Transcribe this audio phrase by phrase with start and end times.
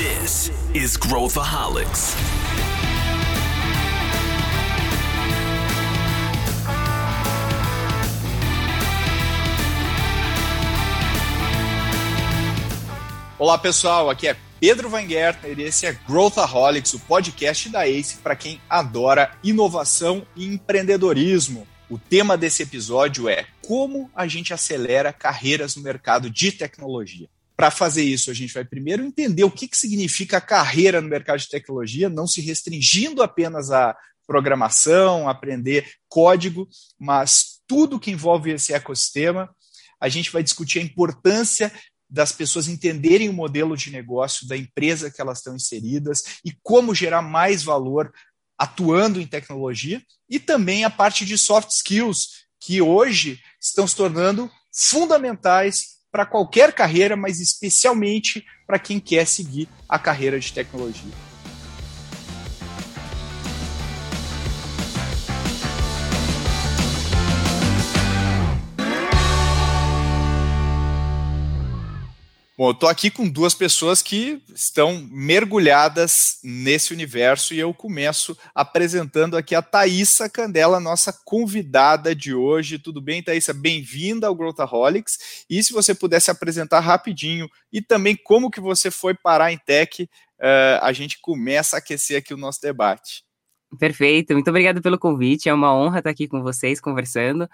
[0.00, 2.14] This is Growthaholics.
[13.38, 18.16] Olá pessoal, aqui é Pedro Van Gertner e esse é Growthaholics, o podcast da ACE
[18.22, 21.68] para quem adora inovação e empreendedorismo.
[21.90, 27.28] O tema desse episódio é como a gente acelera carreiras no mercado de tecnologia.
[27.60, 31.40] Para fazer isso, a gente vai primeiro entender o que, que significa carreira no mercado
[31.40, 33.94] de tecnologia, não se restringindo apenas a
[34.26, 36.66] programação, aprender código,
[36.98, 39.54] mas tudo que envolve esse ecossistema.
[40.00, 41.70] A gente vai discutir a importância
[42.08, 46.94] das pessoas entenderem o modelo de negócio da empresa que elas estão inseridas e como
[46.94, 48.10] gerar mais valor
[48.56, 54.50] atuando em tecnologia, e também a parte de soft skills, que hoje estão se tornando
[54.72, 61.29] fundamentais para qualquer carreira, mas especialmente para quem quer seguir a carreira de tecnologia.
[72.60, 78.36] Bom, eu estou aqui com duas pessoas que estão mergulhadas nesse universo e eu começo
[78.54, 82.78] apresentando aqui a Thaisa Candela, nossa convidada de hoje.
[82.78, 83.54] Tudo bem, Thaisa?
[83.54, 85.46] Bem-vinda ao Growthaholics.
[85.48, 90.02] E se você pudesse apresentar rapidinho e também como que você foi parar em tech,
[90.02, 93.24] uh, a gente começa a aquecer aqui o nosso debate.
[93.78, 95.48] Perfeito, muito obrigado pelo convite.
[95.48, 97.48] É uma honra estar aqui com vocês conversando.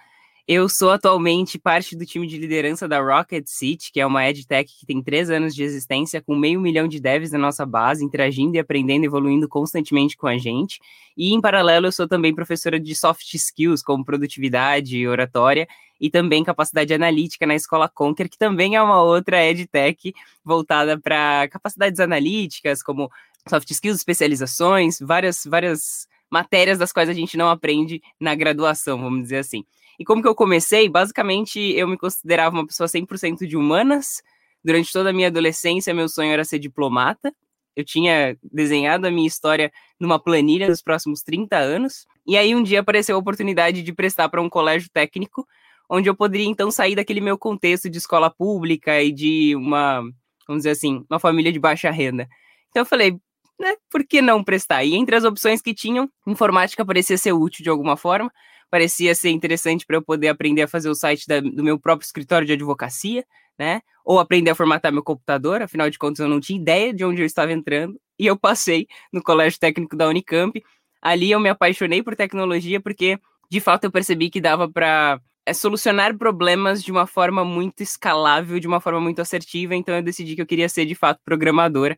[0.49, 4.73] Eu sou atualmente parte do time de liderança da Rocket City, que é uma edtech
[4.79, 8.55] que tem três anos de existência, com meio milhão de devs na nossa base, interagindo
[8.55, 10.79] e aprendendo, evoluindo constantemente com a gente.
[11.17, 15.67] E, em paralelo, eu sou também professora de soft skills, como produtividade, oratória,
[16.01, 21.49] e também capacidade analítica na Escola Conquer, que também é uma outra edtech voltada para
[21.49, 23.11] capacidades analíticas, como
[23.49, 29.23] soft skills, especializações, várias, várias matérias das quais a gente não aprende na graduação, vamos
[29.23, 29.65] dizer assim.
[29.99, 30.89] E como que eu comecei?
[30.89, 34.23] Basicamente, eu me considerava uma pessoa 100% de humanas.
[34.65, 37.33] Durante toda a minha adolescência, meu sonho era ser diplomata.
[37.75, 39.71] Eu tinha desenhado a minha história
[40.01, 42.07] numa planilha dos próximos 30 anos.
[42.27, 45.47] E aí, um dia apareceu a oportunidade de prestar para um colégio técnico,
[45.89, 50.01] onde eu poderia então sair daquele meu contexto de escola pública e de uma,
[50.47, 52.29] vamos dizer assim, uma família de baixa renda.
[52.71, 53.13] Então eu falei,
[53.59, 54.85] né, por que não prestar?
[54.85, 58.33] E entre as opções que tinham, informática parecia ser útil de alguma forma
[58.71, 62.07] parecia ser interessante para eu poder aprender a fazer o site da, do meu próprio
[62.07, 63.25] escritório de advocacia,
[63.59, 63.81] né?
[64.05, 67.23] Ou aprender a formatar meu computador, afinal de contas eu não tinha ideia de onde
[67.23, 70.63] eu estava entrando, e eu passei no Colégio Técnico da Unicamp.
[71.03, 73.19] Ali eu me apaixonei por tecnologia porque,
[73.51, 78.59] de fato, eu percebi que dava para é, solucionar problemas de uma forma muito escalável,
[78.59, 81.97] de uma forma muito assertiva, então eu decidi que eu queria ser, de fato, programadora.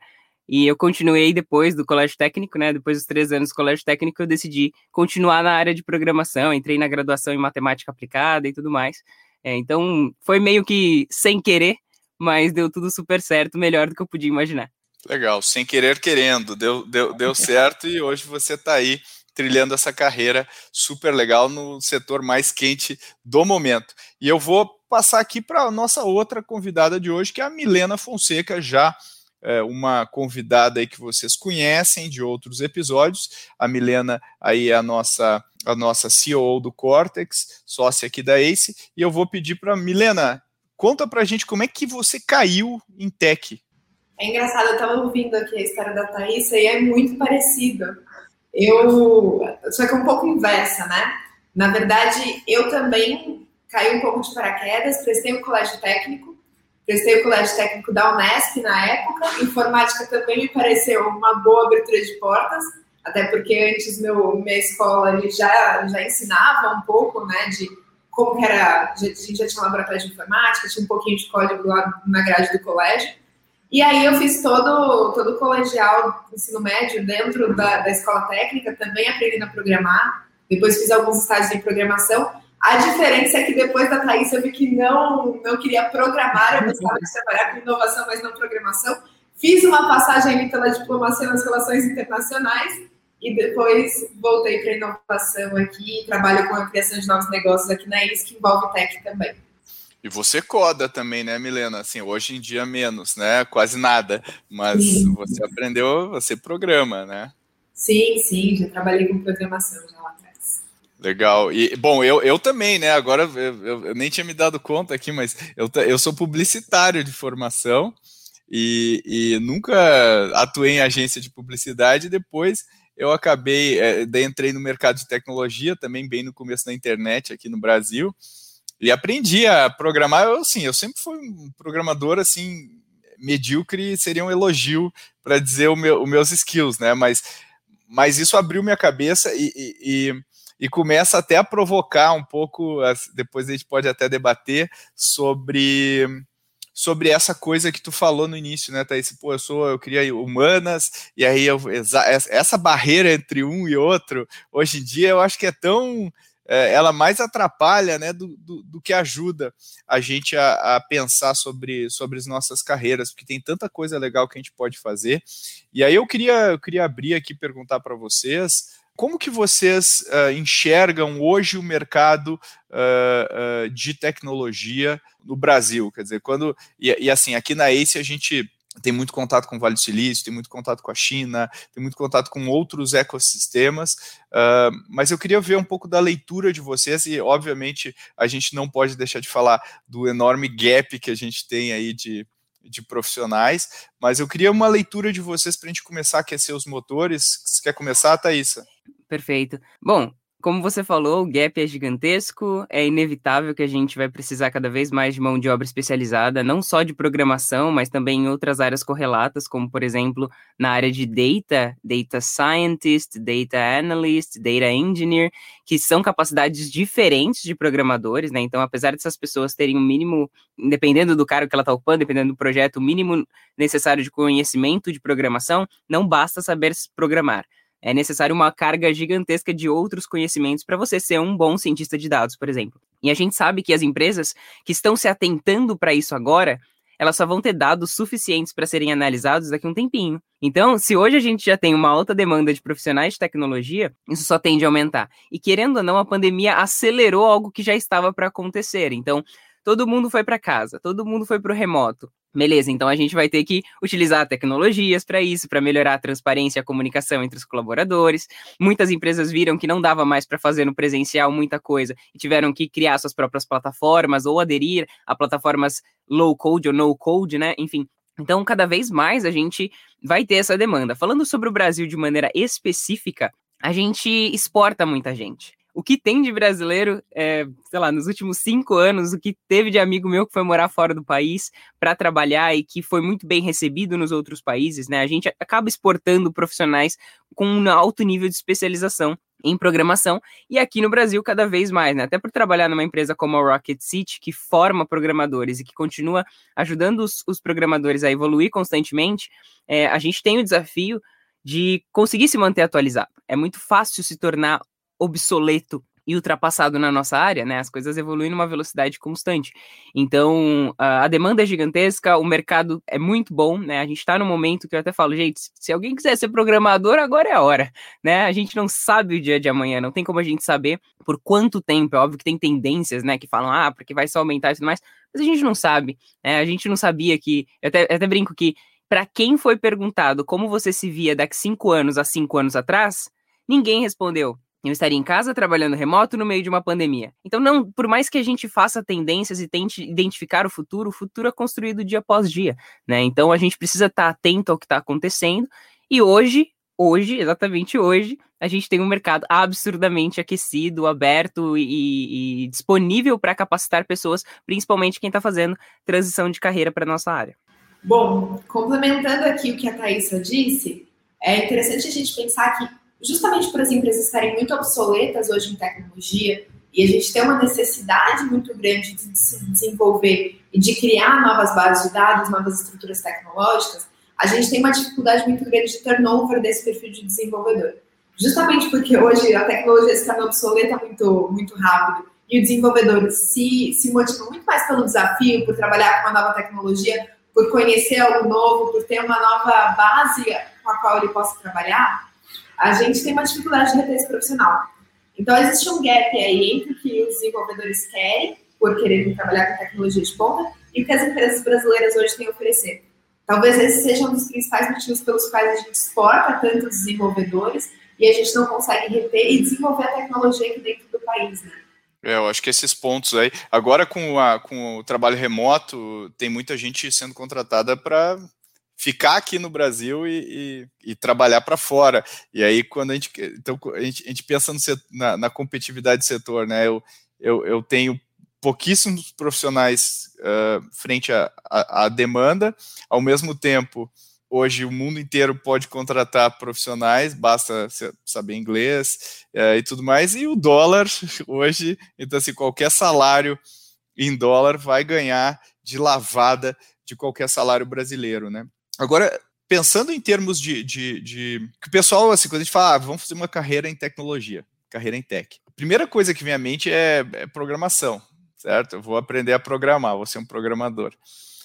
[0.49, 2.73] E eu continuei depois do colégio técnico, né?
[2.73, 6.55] Depois dos três anos do colégio técnico, eu decidi continuar na área de programação.
[6.55, 9.03] Entrei na graduação em matemática aplicada e tudo mais.
[9.45, 11.77] É, então, foi meio que sem querer,
[12.19, 14.71] mas deu tudo super certo, melhor do que eu podia imaginar.
[15.07, 19.01] Legal, sem querer querendo, deu, deu, deu certo e hoje você está aí
[19.35, 23.95] trilhando essa carreira super legal no setor mais quente do momento.
[24.21, 27.51] E eu vou passar aqui para a nossa outra convidada de hoje, que é a
[27.51, 28.97] Milena Fonseca, já
[29.43, 33.49] é, uma convidada aí que vocês conhecem de outros episódios.
[33.59, 38.75] A Milena aí é a nossa a nossa CEO do Cortex, sócia aqui da Ace,
[38.97, 40.43] e eu vou pedir para Milena,
[40.77, 43.61] conta para a gente como é que você caiu em tech.
[44.19, 47.85] É engraçado, eu estava ouvindo aqui a história da Thaís e é muito parecido.
[48.53, 49.41] Eu,
[49.71, 51.13] só que é um pouco inversa, né?
[51.55, 56.28] Na verdade, eu também caí um pouco de paraquedas, prestei o um colégio técnico,
[56.89, 59.27] Prestei o colégio técnico da Unesp na época.
[59.43, 62.65] Informática também me pareceu uma boa abertura de portas,
[63.05, 67.69] até porque antes meu minha escola ele já já ensinava um pouco, né, de
[68.11, 71.69] como era, a gente já tinha um laboratório de informática, tinha um pouquinho de código
[71.69, 73.11] lá na grade do colégio.
[73.71, 78.75] E aí eu fiz todo todo o colegial, ensino médio dentro da, da escola técnica,
[78.75, 80.27] também aprendendo a programar.
[80.49, 82.31] Depois fiz alguns estágios de programação
[82.61, 86.69] a diferença é que depois da Thaís eu vi que não, não queria programar, eu
[86.69, 89.01] gostava de trabalhar com inovação, mas não programação.
[89.37, 92.89] Fiz uma passagem pela diplomacia nas relações internacionais
[93.23, 98.05] e depois voltei para inovação aqui, trabalho com a criação de novos negócios aqui na
[98.05, 99.35] IS, que envolve tech também.
[100.03, 101.81] E você coda também, né, Milena?
[101.81, 103.45] Assim, hoje em dia menos, né?
[103.45, 104.23] Quase nada.
[104.49, 105.13] Mas sim.
[105.15, 107.33] você aprendeu, você programa, né?
[107.75, 110.28] Sim, sim, já trabalhei com programação já lá atrás.
[110.99, 111.53] Legal.
[111.53, 112.91] E, bom, eu, eu também, né?
[112.93, 117.05] Agora eu, eu, eu, nem tinha me dado conta aqui, mas eu, eu sou publicitário
[117.05, 117.95] de formação.
[118.51, 119.75] e, e nunca
[120.35, 122.09] atuei em agência de publicidade.
[122.09, 122.65] Depois
[122.97, 127.33] eu acabei, é, daí entrei no mercado de tecnologia, também bem no começo da internet
[127.33, 128.15] aqui no Brasil,
[128.81, 130.25] e aprendi a programar.
[130.25, 132.71] Eu, assim, eu sempre fui um programador assim
[133.19, 134.93] medíocre, seria um elogio
[135.23, 136.95] para dizer os meu, meus skills, né?
[136.95, 137.23] Mas,
[137.89, 140.23] mas isso abriu minha cabeça e, e, e
[140.59, 142.81] e começa até a provocar um pouco,
[143.15, 146.07] depois a gente pode até debater sobre
[146.79, 149.11] sobre essa coisa que tu falou no início, né, Thaís?
[149.11, 151.61] Pô, eu sou, eu queria humanas, e aí eu,
[152.31, 156.13] essa barreira entre um e outro, hoje em dia eu acho que é tão.
[156.47, 159.53] É, ela mais atrapalha né, do, do, do, que ajuda
[159.87, 164.27] a gente a, a, pensar sobre, sobre as nossas carreiras, porque tem tanta coisa legal
[164.27, 165.23] que a gente pode fazer.
[165.75, 170.33] E aí eu queria, eu queria abrir aqui perguntar para vocês como que vocês uh,
[170.33, 175.93] enxergam hoje o mercado uh, uh, de tecnologia no Brasil?
[175.93, 176.57] Quer dizer, quando.
[176.81, 178.51] E, e, assim, aqui na ACE a gente
[178.83, 181.81] tem muito contato com o Vale do Silício, tem muito contato com a China, tem
[181.81, 183.97] muito contato com outros ecossistemas,
[184.89, 188.69] mas eu queria ver um pouco da leitura de vocês, e obviamente a gente não
[188.69, 192.25] pode deixar de falar do enorme gap que a gente tem aí de
[192.63, 193.69] de profissionais,
[194.01, 197.41] mas eu queria uma leitura de vocês para a gente começar a aquecer os motores.
[197.45, 198.65] Você quer começar, Thaisa?
[199.09, 199.59] Perfeito.
[199.83, 204.53] Bom, como você falou, o gap é gigantesco, é inevitável que a gente vai precisar
[204.53, 208.29] cada vez mais de mão de obra especializada, não só de programação, mas também em
[208.29, 214.71] outras áreas correlatas, como, por exemplo, na área de data, data scientist, data analyst, data
[214.71, 215.33] engineer,
[215.67, 218.41] que são capacidades diferentes de programadores, né?
[218.41, 221.99] Então, apesar dessas pessoas terem o um mínimo, dependendo do cargo que ela está ocupando,
[221.99, 223.27] dependendo do projeto, o mínimo
[223.57, 227.45] necessário de conhecimento de programação, não basta saber programar
[227.81, 232.09] é necessário uma carga gigantesca de outros conhecimentos para você ser um bom cientista de
[232.09, 232.81] dados, por exemplo.
[233.03, 234.35] E a gente sabe que as empresas
[234.65, 236.59] que estão se atentando para isso agora,
[236.99, 240.21] elas só vão ter dados suficientes para serem analisados daqui a um tempinho.
[240.43, 244.25] Então, se hoje a gente já tem uma alta demanda de profissionais de tecnologia, isso
[244.25, 245.09] só tende a aumentar.
[245.31, 248.93] E querendo ou não, a pandemia acelerou algo que já estava para acontecer.
[248.93, 249.23] Então,
[249.63, 252.11] todo mundo foi para casa, todo mundo foi para o remoto.
[252.35, 256.59] Beleza, então a gente vai ter que utilizar tecnologias para isso, para melhorar a transparência
[256.59, 258.29] e a comunicação entre os colaboradores.
[258.61, 262.53] Muitas empresas viram que não dava mais para fazer no presencial muita coisa e tiveram
[262.53, 267.55] que criar suas próprias plataformas ou aderir a plataformas low code ou no code, né?
[267.59, 267.89] Enfim,
[268.21, 269.71] então, cada vez mais a gente
[270.05, 270.95] vai ter essa demanda.
[270.95, 273.33] Falando sobre o Brasil de maneira específica,
[273.63, 278.39] a gente exporta muita gente o que tem de brasileiro, é, sei lá, nos últimos
[278.39, 281.95] cinco anos, o que teve de amigo meu que foi morar fora do país para
[281.95, 285.01] trabalhar e que foi muito bem recebido nos outros países, né?
[285.01, 286.99] A gente acaba exportando profissionais
[287.33, 290.21] com um alto nível de especialização em programação
[290.51, 292.03] e aqui no Brasil cada vez mais, né?
[292.03, 296.25] Até por trabalhar numa empresa como a Rocket City, que forma programadores e que continua
[296.57, 299.31] ajudando os, os programadores a evoluir constantemente,
[299.69, 301.01] é, a gente tem o desafio
[301.45, 303.13] de conseguir se manter atualizado.
[303.29, 304.61] É muito fácil se tornar
[304.99, 307.59] obsoleto e ultrapassado na nossa área, né?
[307.59, 309.53] As coisas evoluem numa velocidade constante.
[309.95, 313.81] Então, a demanda é gigantesca, o mercado é muito bom, né?
[313.81, 316.99] A gente está no momento que eu até falo, gente, se alguém quiser ser programador,
[316.99, 317.71] agora é a hora,
[318.03, 318.23] né?
[318.23, 321.21] A gente não sabe o dia de amanhã, não tem como a gente saber por
[321.23, 321.95] quanto tempo.
[321.95, 323.19] É óbvio que tem tendências, né?
[323.19, 324.81] Que falam, ah, porque vai só aumentar e tudo mais,
[325.13, 326.39] mas a gente não sabe, né?
[326.39, 327.47] A gente não sabia que.
[327.61, 328.55] Eu até, eu até brinco que,
[328.89, 333.11] para quem foi perguntado como você se via daqui cinco anos a cinco anos atrás,
[333.47, 337.13] ninguém respondeu eu estaria em casa trabalhando remoto no meio de uma pandemia.
[337.25, 340.93] Então, não, por mais que a gente faça tendências e tente identificar o futuro, o
[340.93, 343.01] futuro é construído dia após dia, né?
[343.03, 345.49] Então, a gente precisa estar atento ao que está acontecendo.
[345.89, 352.49] E hoje, hoje, exatamente hoje, a gente tem um mercado absurdamente aquecido, aberto e, e
[352.49, 357.37] disponível para capacitar pessoas, principalmente quem está fazendo transição de carreira para nossa área.
[357.83, 360.87] Bom, complementando aqui o que a Thaisa disse,
[361.23, 365.57] é interessante a gente pensar que justamente por as empresas estarem muito obsoletas hoje em
[365.57, 371.23] tecnologia e a gente ter uma necessidade muito grande de se desenvolver e de criar
[371.23, 373.87] novas bases de dados, novas estruturas tecnológicas,
[374.19, 377.75] a gente tem uma dificuldade muito grande de turnover desse perfil de desenvolvedor.
[378.17, 383.73] Justamente porque hoje a tecnologia se torna obsoleta muito, muito rápido e o desenvolvedor se,
[383.73, 388.29] se motiva muito mais pelo desafio, por trabalhar com uma nova tecnologia, por conhecer algo
[388.29, 390.25] novo, por ter uma nova base
[390.65, 392.08] com a qual ele possa trabalhar,
[392.59, 394.63] a gente tem uma dificuldade de reter esse profissional.
[395.19, 399.65] Então, existe um gap aí entre o que os desenvolvedores querem, por quererem trabalhar com
[399.65, 402.85] tecnologia de ponta, e o que as empresas brasileiras hoje têm a oferecer.
[403.27, 408.09] Talvez esse seja um dos principais motivos pelos quais a gente exporta tantos desenvolvedores e
[408.09, 411.53] a gente não consegue reter e desenvolver a tecnologia aqui dentro do país, né?
[412.03, 413.31] É, eu acho que esses pontos aí.
[413.51, 418.19] Agora, com, a, com o trabalho remoto, tem muita gente sendo contratada para
[418.79, 422.05] ficar aqui no Brasil e, e, e trabalhar para fora.
[422.33, 425.99] E aí, quando a gente, então, a gente, a gente pensa setor, na, na, competitividade
[425.99, 426.69] do setor, né?
[426.69, 426.83] Eu,
[427.19, 428.01] eu, eu tenho
[428.41, 431.11] pouquíssimos profissionais uh, frente
[431.51, 432.55] à demanda,
[432.89, 433.91] ao mesmo tempo,
[434.31, 437.67] hoje o mundo inteiro pode contratar profissionais, basta
[438.05, 440.87] saber inglês uh, e tudo mais, e o dólar
[441.27, 443.37] hoje, então assim, qualquer salário
[443.97, 446.57] em dólar vai ganhar de lavada
[446.87, 448.47] de qualquer salário brasileiro, né?
[448.79, 452.75] Agora, pensando em termos de, de, de, que o pessoal, assim, quando a gente fala,
[452.75, 456.35] ah, vamos fazer uma carreira em tecnologia, carreira em tech, a primeira coisa que vem
[456.35, 458.01] à mente é, é programação,
[458.37, 458.77] certo?
[458.77, 460.95] Eu vou aprender a programar, vou ser um programador.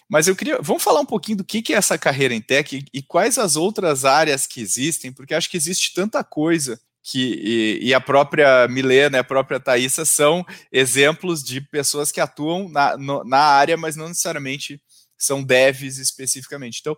[0.07, 2.75] Mas eu queria, vamos falar um pouquinho do que, que é essa carreira em tech
[2.75, 7.79] e, e quais as outras áreas que existem, porque acho que existe tanta coisa que
[7.81, 12.97] e, e, a própria Milena, a própria Thaisa são exemplos de pessoas que atuam na,
[12.97, 14.81] no, na área, mas não necessariamente
[15.25, 16.79] são devs especificamente.
[16.79, 16.97] Então,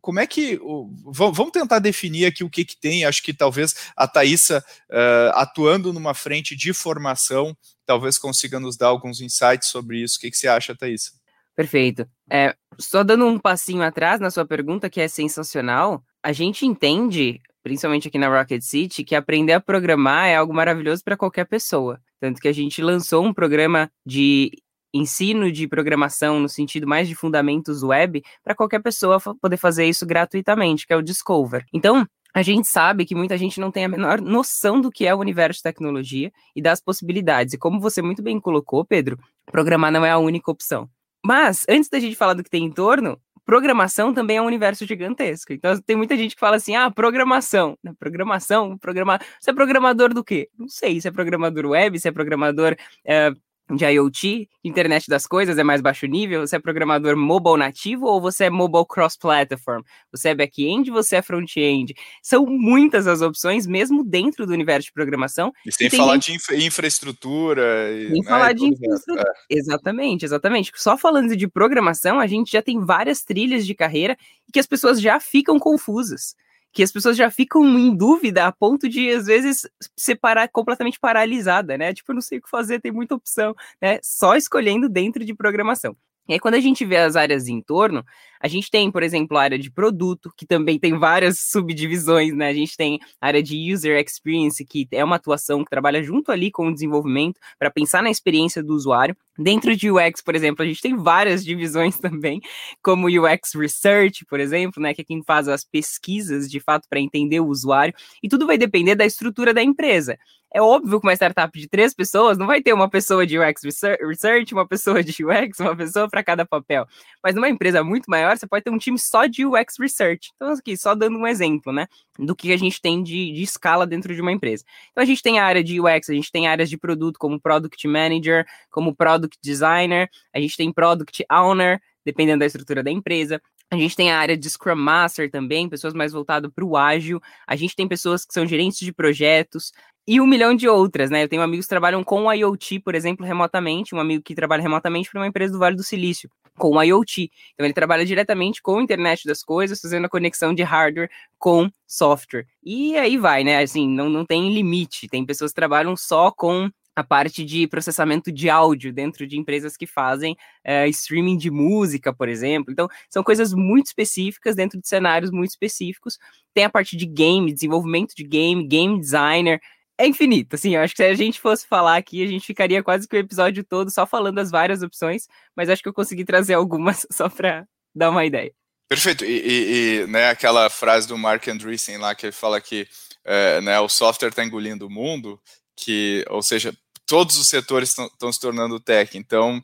[0.00, 0.58] como é que.
[1.06, 3.04] Vamos tentar definir aqui o que, que tem.
[3.04, 8.88] Acho que talvez a Thaisa, uh, atuando numa frente de formação, talvez consiga nos dar
[8.88, 10.16] alguns insights sobre isso.
[10.18, 11.12] O que, que você acha, Thaisa?
[11.54, 12.06] Perfeito.
[12.30, 17.40] É, só dando um passinho atrás na sua pergunta, que é sensacional, a gente entende,
[17.62, 22.00] principalmente aqui na Rocket City, que aprender a programar é algo maravilhoso para qualquer pessoa.
[22.20, 24.52] Tanto que a gente lançou um programa de
[24.92, 30.06] ensino de programação no sentido mais de fundamentos web para qualquer pessoa poder fazer isso
[30.06, 31.64] gratuitamente, que é o Discover.
[31.72, 35.14] Então, a gente sabe que muita gente não tem a menor noção do que é
[35.14, 37.52] o universo de tecnologia e das possibilidades.
[37.52, 40.88] E como você muito bem colocou, Pedro, programar não é a única opção.
[41.24, 44.86] Mas, antes da gente falar do que tem em torno, programação também é um universo
[44.86, 45.52] gigantesco.
[45.52, 47.76] Então, tem muita gente que fala assim: ah, programação.
[47.98, 49.22] Programação, programar.
[49.38, 50.48] Você é programador do quê?
[50.58, 51.00] Não sei.
[51.00, 52.76] Você é programador web, você é programador.
[53.04, 53.38] Uh,
[53.76, 56.46] de IoT, internet das coisas, é mais baixo nível?
[56.46, 59.82] Você é programador mobile nativo ou você é mobile cross-platform?
[60.10, 61.94] Você é back-end, você é front-end?
[62.22, 65.52] São muitas as opções, mesmo dentro do universo de programação.
[65.66, 66.26] E sem falar gente...
[66.26, 67.92] de infra infraestrutura.
[67.92, 69.22] E, sem né, falar de infraestrutura.
[69.50, 69.58] É.
[69.58, 70.72] Exatamente, exatamente.
[70.74, 74.16] Só falando de programação, a gente já tem várias trilhas de carreira
[74.52, 76.34] que as pessoas já ficam confusas
[76.72, 81.76] que as pessoas já ficam em dúvida a ponto de, às vezes, separar completamente paralisada,
[81.76, 81.92] né?
[81.92, 83.98] Tipo, eu não sei o que fazer, tem muita opção, né?
[84.02, 85.96] Só escolhendo dentro de programação.
[86.28, 88.04] E aí, quando a gente vê as áreas em torno,
[88.42, 92.48] a gente tem, por exemplo, a área de produto, que também tem várias subdivisões, né?
[92.48, 96.32] A gente tem a área de user experience, que é uma atuação que trabalha junto
[96.32, 99.16] ali com o desenvolvimento para pensar na experiência do usuário.
[99.38, 102.40] Dentro de UX, por exemplo, a gente tem várias divisões também,
[102.82, 106.98] como UX Research, por exemplo, né, que é quem faz as pesquisas de fato para
[106.98, 110.18] entender o usuário, e tudo vai depender da estrutura da empresa.
[110.54, 113.62] É óbvio que uma startup de três pessoas não vai ter uma pessoa de UX
[114.02, 116.86] Research, uma pessoa de UX, uma pessoa para cada papel.
[117.24, 120.30] Mas numa empresa muito maior, você pode ter um time só de UX Research.
[120.36, 121.86] Então, aqui, só dando um exemplo, né?
[122.18, 124.64] Do que a gente tem de, de escala dentro de uma empresa.
[124.90, 127.40] Então, a gente tem a área de UX, a gente tem áreas de produto como
[127.40, 133.40] Product Manager, como Product Designer, a gente tem Product Owner, dependendo da estrutura da empresa.
[133.70, 137.20] A gente tem a área de Scrum Master também, pessoas mais voltadas para o ágil.
[137.46, 139.72] A gente tem pessoas que são gerentes de projetos
[140.06, 141.22] e um milhão de outras, né?
[141.22, 143.94] Eu tenho amigos que trabalham com IoT, por exemplo, remotamente.
[143.94, 146.28] Um amigo que trabalha remotamente para uma empresa do Vale do Silício,
[146.58, 147.30] com IoT.
[147.54, 151.70] Então, ele trabalha diretamente com a internet das coisas, fazendo a conexão de hardware com
[151.86, 152.46] software.
[152.62, 153.62] E aí vai, né?
[153.62, 155.08] Assim, não, não tem limite.
[155.08, 159.76] Tem pessoas que trabalham só com a parte de processamento de áudio dentro de empresas
[159.76, 162.70] que fazem é, streaming de música, por exemplo.
[162.70, 166.18] Então, são coisas muito específicas dentro de cenários muito específicos.
[166.52, 169.60] Tem a parte de game, desenvolvimento de game, game designer.
[170.02, 172.82] É infinito, assim, eu acho que se a gente fosse falar aqui, a gente ficaria
[172.82, 176.24] quase que o episódio todo só falando as várias opções, mas acho que eu consegui
[176.24, 178.52] trazer algumas só para dar uma ideia.
[178.88, 182.88] Perfeito, e, e, e, né, aquela frase do Mark Andreessen lá, que ele fala que
[183.24, 185.40] é, né, o software está engolindo o mundo,
[185.76, 189.16] que, ou seja, todos os setores estão se tornando tech.
[189.16, 189.62] Então,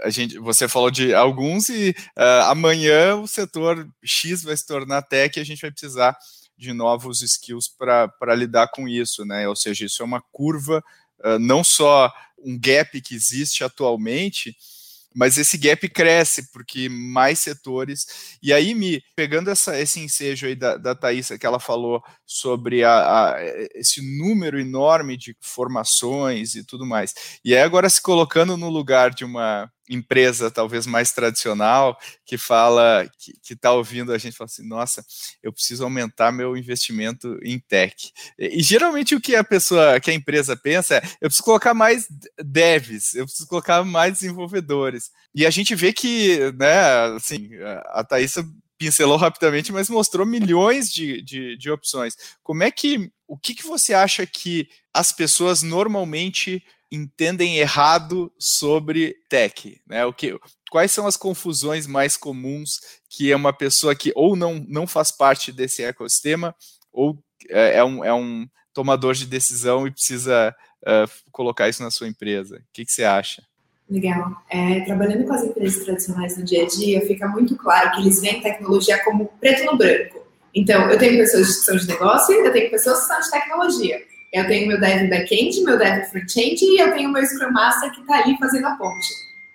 [0.00, 5.02] a gente, você falou de alguns e uh, amanhã o setor X vai se tornar
[5.02, 6.16] tech e a gente vai precisar
[6.56, 9.48] de novos skills para lidar com isso, né?
[9.48, 10.82] Ou seja, isso é uma curva,
[11.24, 14.56] uh, não só um gap que existe atualmente,
[15.16, 18.36] mas esse gap cresce, porque mais setores.
[18.42, 22.84] E aí, me pegando essa, esse ensejo aí da, da Thaisa, que ela falou sobre
[22.84, 23.36] a, a,
[23.74, 27.14] esse número enorme de formações e tudo mais.
[27.42, 33.08] E aí, agora se colocando no lugar de uma empresa talvez mais tradicional que fala
[33.18, 35.04] que está ouvindo a gente fala assim nossa
[35.42, 40.10] eu preciso aumentar meu investimento em tech e, e, geralmente o que a pessoa que
[40.10, 42.08] a empresa pensa é eu preciso colocar mais
[42.42, 47.50] devs eu preciso colocar mais desenvolvedores e a gente vê que né assim
[47.92, 48.44] a Thaisa
[48.78, 52.14] pincelou rapidamente, mas mostrou milhões de, de, de opções.
[52.42, 59.16] Como é que, o que, que você acha que as pessoas normalmente entendem errado sobre
[59.28, 60.04] tech, né?
[60.04, 60.38] O que,
[60.70, 65.10] quais são as confusões mais comuns que é uma pessoa que ou não, não faz
[65.10, 66.54] parte desse ecossistema
[66.92, 71.90] ou é, é um, é um tomador de decisão e precisa uh, colocar isso na
[71.90, 72.56] sua empresa?
[72.56, 73.42] O que, que você acha?
[73.88, 74.42] Legal.
[74.50, 78.20] É, trabalhando com as empresas tradicionais no dia a dia, fica muito claro que eles
[78.20, 80.26] veem tecnologia como preto no branco.
[80.54, 84.02] Então, eu tenho pessoas que são de negócio eu tenho pessoas que são de tecnologia.
[84.36, 88.02] Eu tenho meu dev back-end, meu dev front-end e eu tenho meu Scrum Master que
[88.02, 89.08] está ali fazendo a ponte.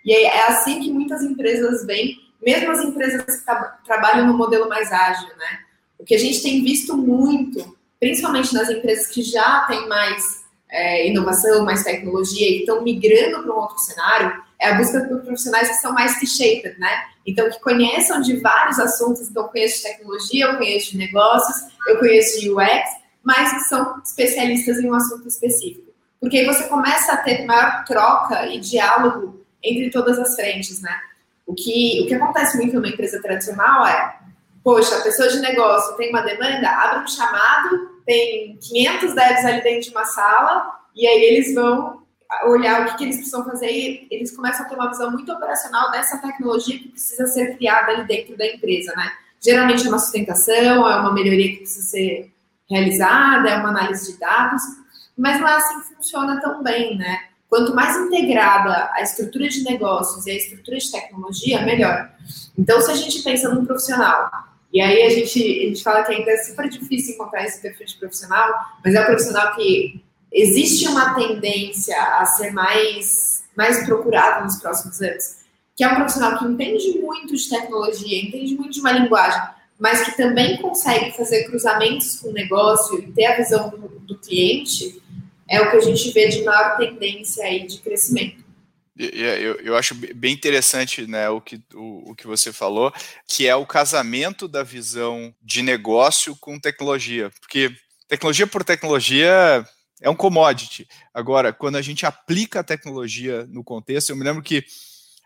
[0.03, 4.67] E é assim que muitas empresas veem, mesmo as empresas que tra trabalham no modelo
[4.67, 5.59] mais ágil, né?
[5.99, 10.23] O que a gente tem visto muito, principalmente nas empresas que já têm mais
[10.67, 15.21] é, inovação, mais tecnologia e estão migrando para um outro cenário, é a busca por
[15.21, 17.03] profissionais que são mais T-shaped, né?
[17.23, 19.29] Então, que conheçam de vários assuntos.
[19.29, 23.59] Então, eu conheço de tecnologia, eu conheço de negócios, eu conheço de UX, mas que
[23.61, 25.91] são especialistas em um assunto específico.
[26.19, 30.99] Porque aí você começa a ter maior troca e diálogo entre todas as frentes, né?
[31.45, 34.19] O que, o que acontece muito numa empresa tradicional é,
[34.63, 39.61] poxa, a pessoa de negócio tem uma demanda, abre um chamado, tem 500 devs ali
[39.61, 42.01] dentro de uma sala, e aí eles vão
[42.45, 45.31] olhar o que, que, eles precisam fazer e eles começam a ter uma visão muito
[45.31, 49.11] operacional dessa tecnologia que precisa ser criada ali dentro da empresa, né?
[49.39, 52.31] Geralmente é uma sustentação, é uma melhoria que precisa ser
[52.71, 54.61] realizada, é uma análise de dados,
[55.17, 57.25] mas não é assim que funciona tão bem, né?
[57.49, 62.09] Quanto mais integrada a estrutura de negócios e a estrutura de tecnologia, melhor.
[62.57, 64.31] Então, se a gente pensa num profissional
[64.73, 67.85] e aí a gente, a gente fala que ainda é super difícil encontrar esse perfil
[67.85, 70.01] de profissional, mas é um profissional que
[70.31, 75.41] existe uma tendência a ser mais, mais procurado nos próximos anos,
[75.75, 79.41] que é um profissional que entende muito de tecnologia, entende muito de uma linguagem,
[79.81, 84.15] mas que também consegue fazer cruzamentos com o negócio e ter a visão do, do
[84.19, 85.01] cliente,
[85.49, 88.45] é o que a gente vê de maior tendência aí de crescimento.
[88.95, 92.93] Eu, eu acho bem interessante né, o, que, o, o que você falou,
[93.27, 97.31] que é o casamento da visão de negócio com tecnologia.
[97.39, 97.75] Porque
[98.07, 99.65] tecnologia por tecnologia
[99.99, 100.87] é um commodity.
[101.11, 104.63] Agora, quando a gente aplica a tecnologia no contexto, eu me lembro que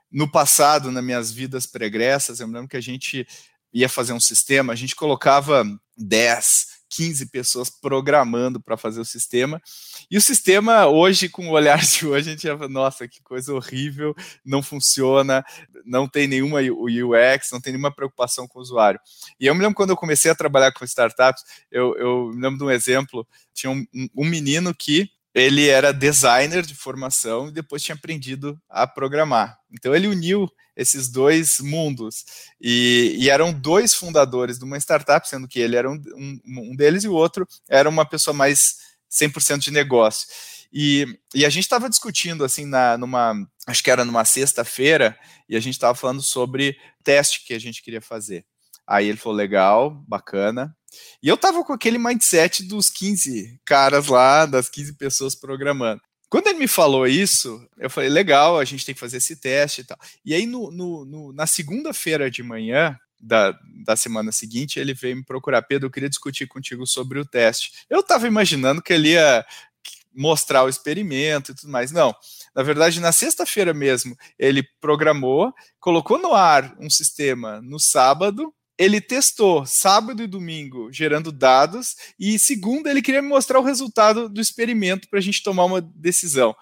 [0.09, 3.27] no passado, nas minhas vidas pregressas, eu me lembro que a gente
[3.75, 5.65] ia fazer um sistema, a gente colocava
[5.97, 9.61] 10, 15 pessoas programando para fazer o sistema.
[10.09, 13.53] E o sistema, hoje, com o olhar de hoje, a gente já nossa, que coisa
[13.53, 15.43] horrível, não funciona,
[15.85, 18.99] não tem nenhuma UX, não tem nenhuma preocupação com o usuário.
[19.37, 22.57] E eu me lembro quando eu comecei a trabalhar com startups, eu, eu me lembro
[22.57, 23.85] de um exemplo, tinha um,
[24.15, 29.59] um menino que ele era designer de formação e depois tinha aprendido a programar.
[29.69, 32.23] Então ele uniu esses dois mundos.
[32.59, 36.39] E, e, eram dois fundadores de uma startup, sendo que ele era um, um,
[36.71, 38.77] um deles e o outro era uma pessoa mais
[39.11, 40.27] 100% de negócio.
[40.71, 43.35] E, e a gente estava discutindo, assim, na, numa,
[43.67, 45.17] acho que era numa sexta-feira,
[45.47, 48.45] e a gente estava falando sobre teste que a gente queria fazer.
[48.87, 50.75] Aí ele falou, legal, bacana.
[51.21, 56.01] E eu tava com aquele mindset dos 15 caras lá, das 15 pessoas programando.
[56.29, 59.81] Quando ele me falou isso, eu falei, legal, a gente tem que fazer esse teste
[59.81, 59.97] e tal.
[60.25, 65.15] E aí, no, no, no na segunda-feira de manhã, da, da semana seguinte, ele veio
[65.15, 67.71] me procurar, Pedro, eu queria discutir contigo sobre o teste.
[67.89, 69.45] Eu estava imaginando que ele ia
[70.13, 71.91] mostrar o experimento e tudo mais.
[71.91, 72.15] Não.
[72.55, 78.99] Na verdade, na sexta-feira mesmo, ele programou, colocou no ar um sistema no sábado, ele
[78.99, 84.41] testou sábado e domingo gerando dados e segunda ele queria me mostrar o resultado do
[84.41, 86.55] experimento para a gente tomar uma decisão.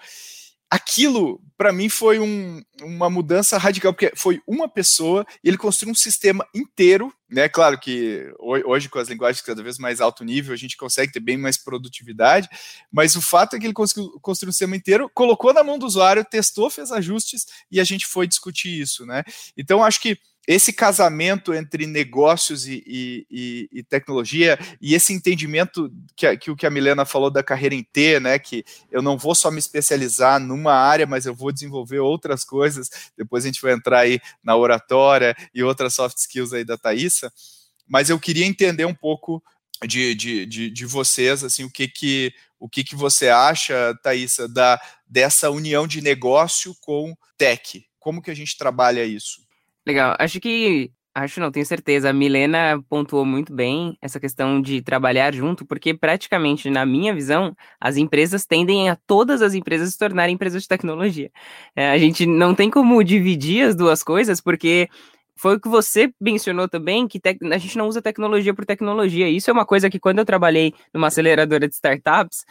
[0.69, 5.91] Aquilo para mim foi um, uma mudança radical porque foi uma pessoa e ele construiu
[5.91, 7.47] um sistema inteiro, né?
[7.47, 11.19] Claro que hoje com as linguagens cada vez mais alto nível a gente consegue ter
[11.19, 12.49] bem mais produtividade,
[12.91, 15.85] mas o fato é que ele conseguiu construir um sistema inteiro, colocou na mão do
[15.85, 19.23] usuário, testou, fez ajustes e a gente foi discutir isso, né?
[19.55, 26.35] Então acho que esse casamento entre negócios e, e, e, tecnologia e esse entendimento que,
[26.37, 29.33] que o que a Milena falou da carreira em T, né, que eu não vou
[29.33, 33.73] só me especializar numa área, mas eu vou desenvolver outras coisas, depois a gente vai
[33.73, 37.31] entrar aí na oratória e outras soft skills aí da Thaisa,
[37.87, 39.41] mas eu queria entender um pouco
[39.87, 44.47] de, de, de, de vocês, assim, o que que, o que que você acha, Thaisa,
[44.49, 49.41] da, dessa união de negócio com tech, como que a gente trabalha isso?
[49.85, 50.15] Legal.
[50.19, 50.91] Acho que.
[51.15, 52.09] Acho não, tenho certeza.
[52.09, 57.55] A Milena pontuou muito bem essa questão de trabalhar junto, porque praticamente, na minha visão,
[57.79, 61.29] as empresas tendem a todas as empresas se tornarem empresas de tecnologia.
[61.75, 64.89] É, a gente não tem como dividir as duas coisas, porque
[65.35, 67.19] foi o que você mencionou também, que
[67.51, 69.29] a gente não usa tecnologia por tecnologia.
[69.29, 72.43] Isso é uma coisa que quando eu trabalhei numa aceleradora de startups,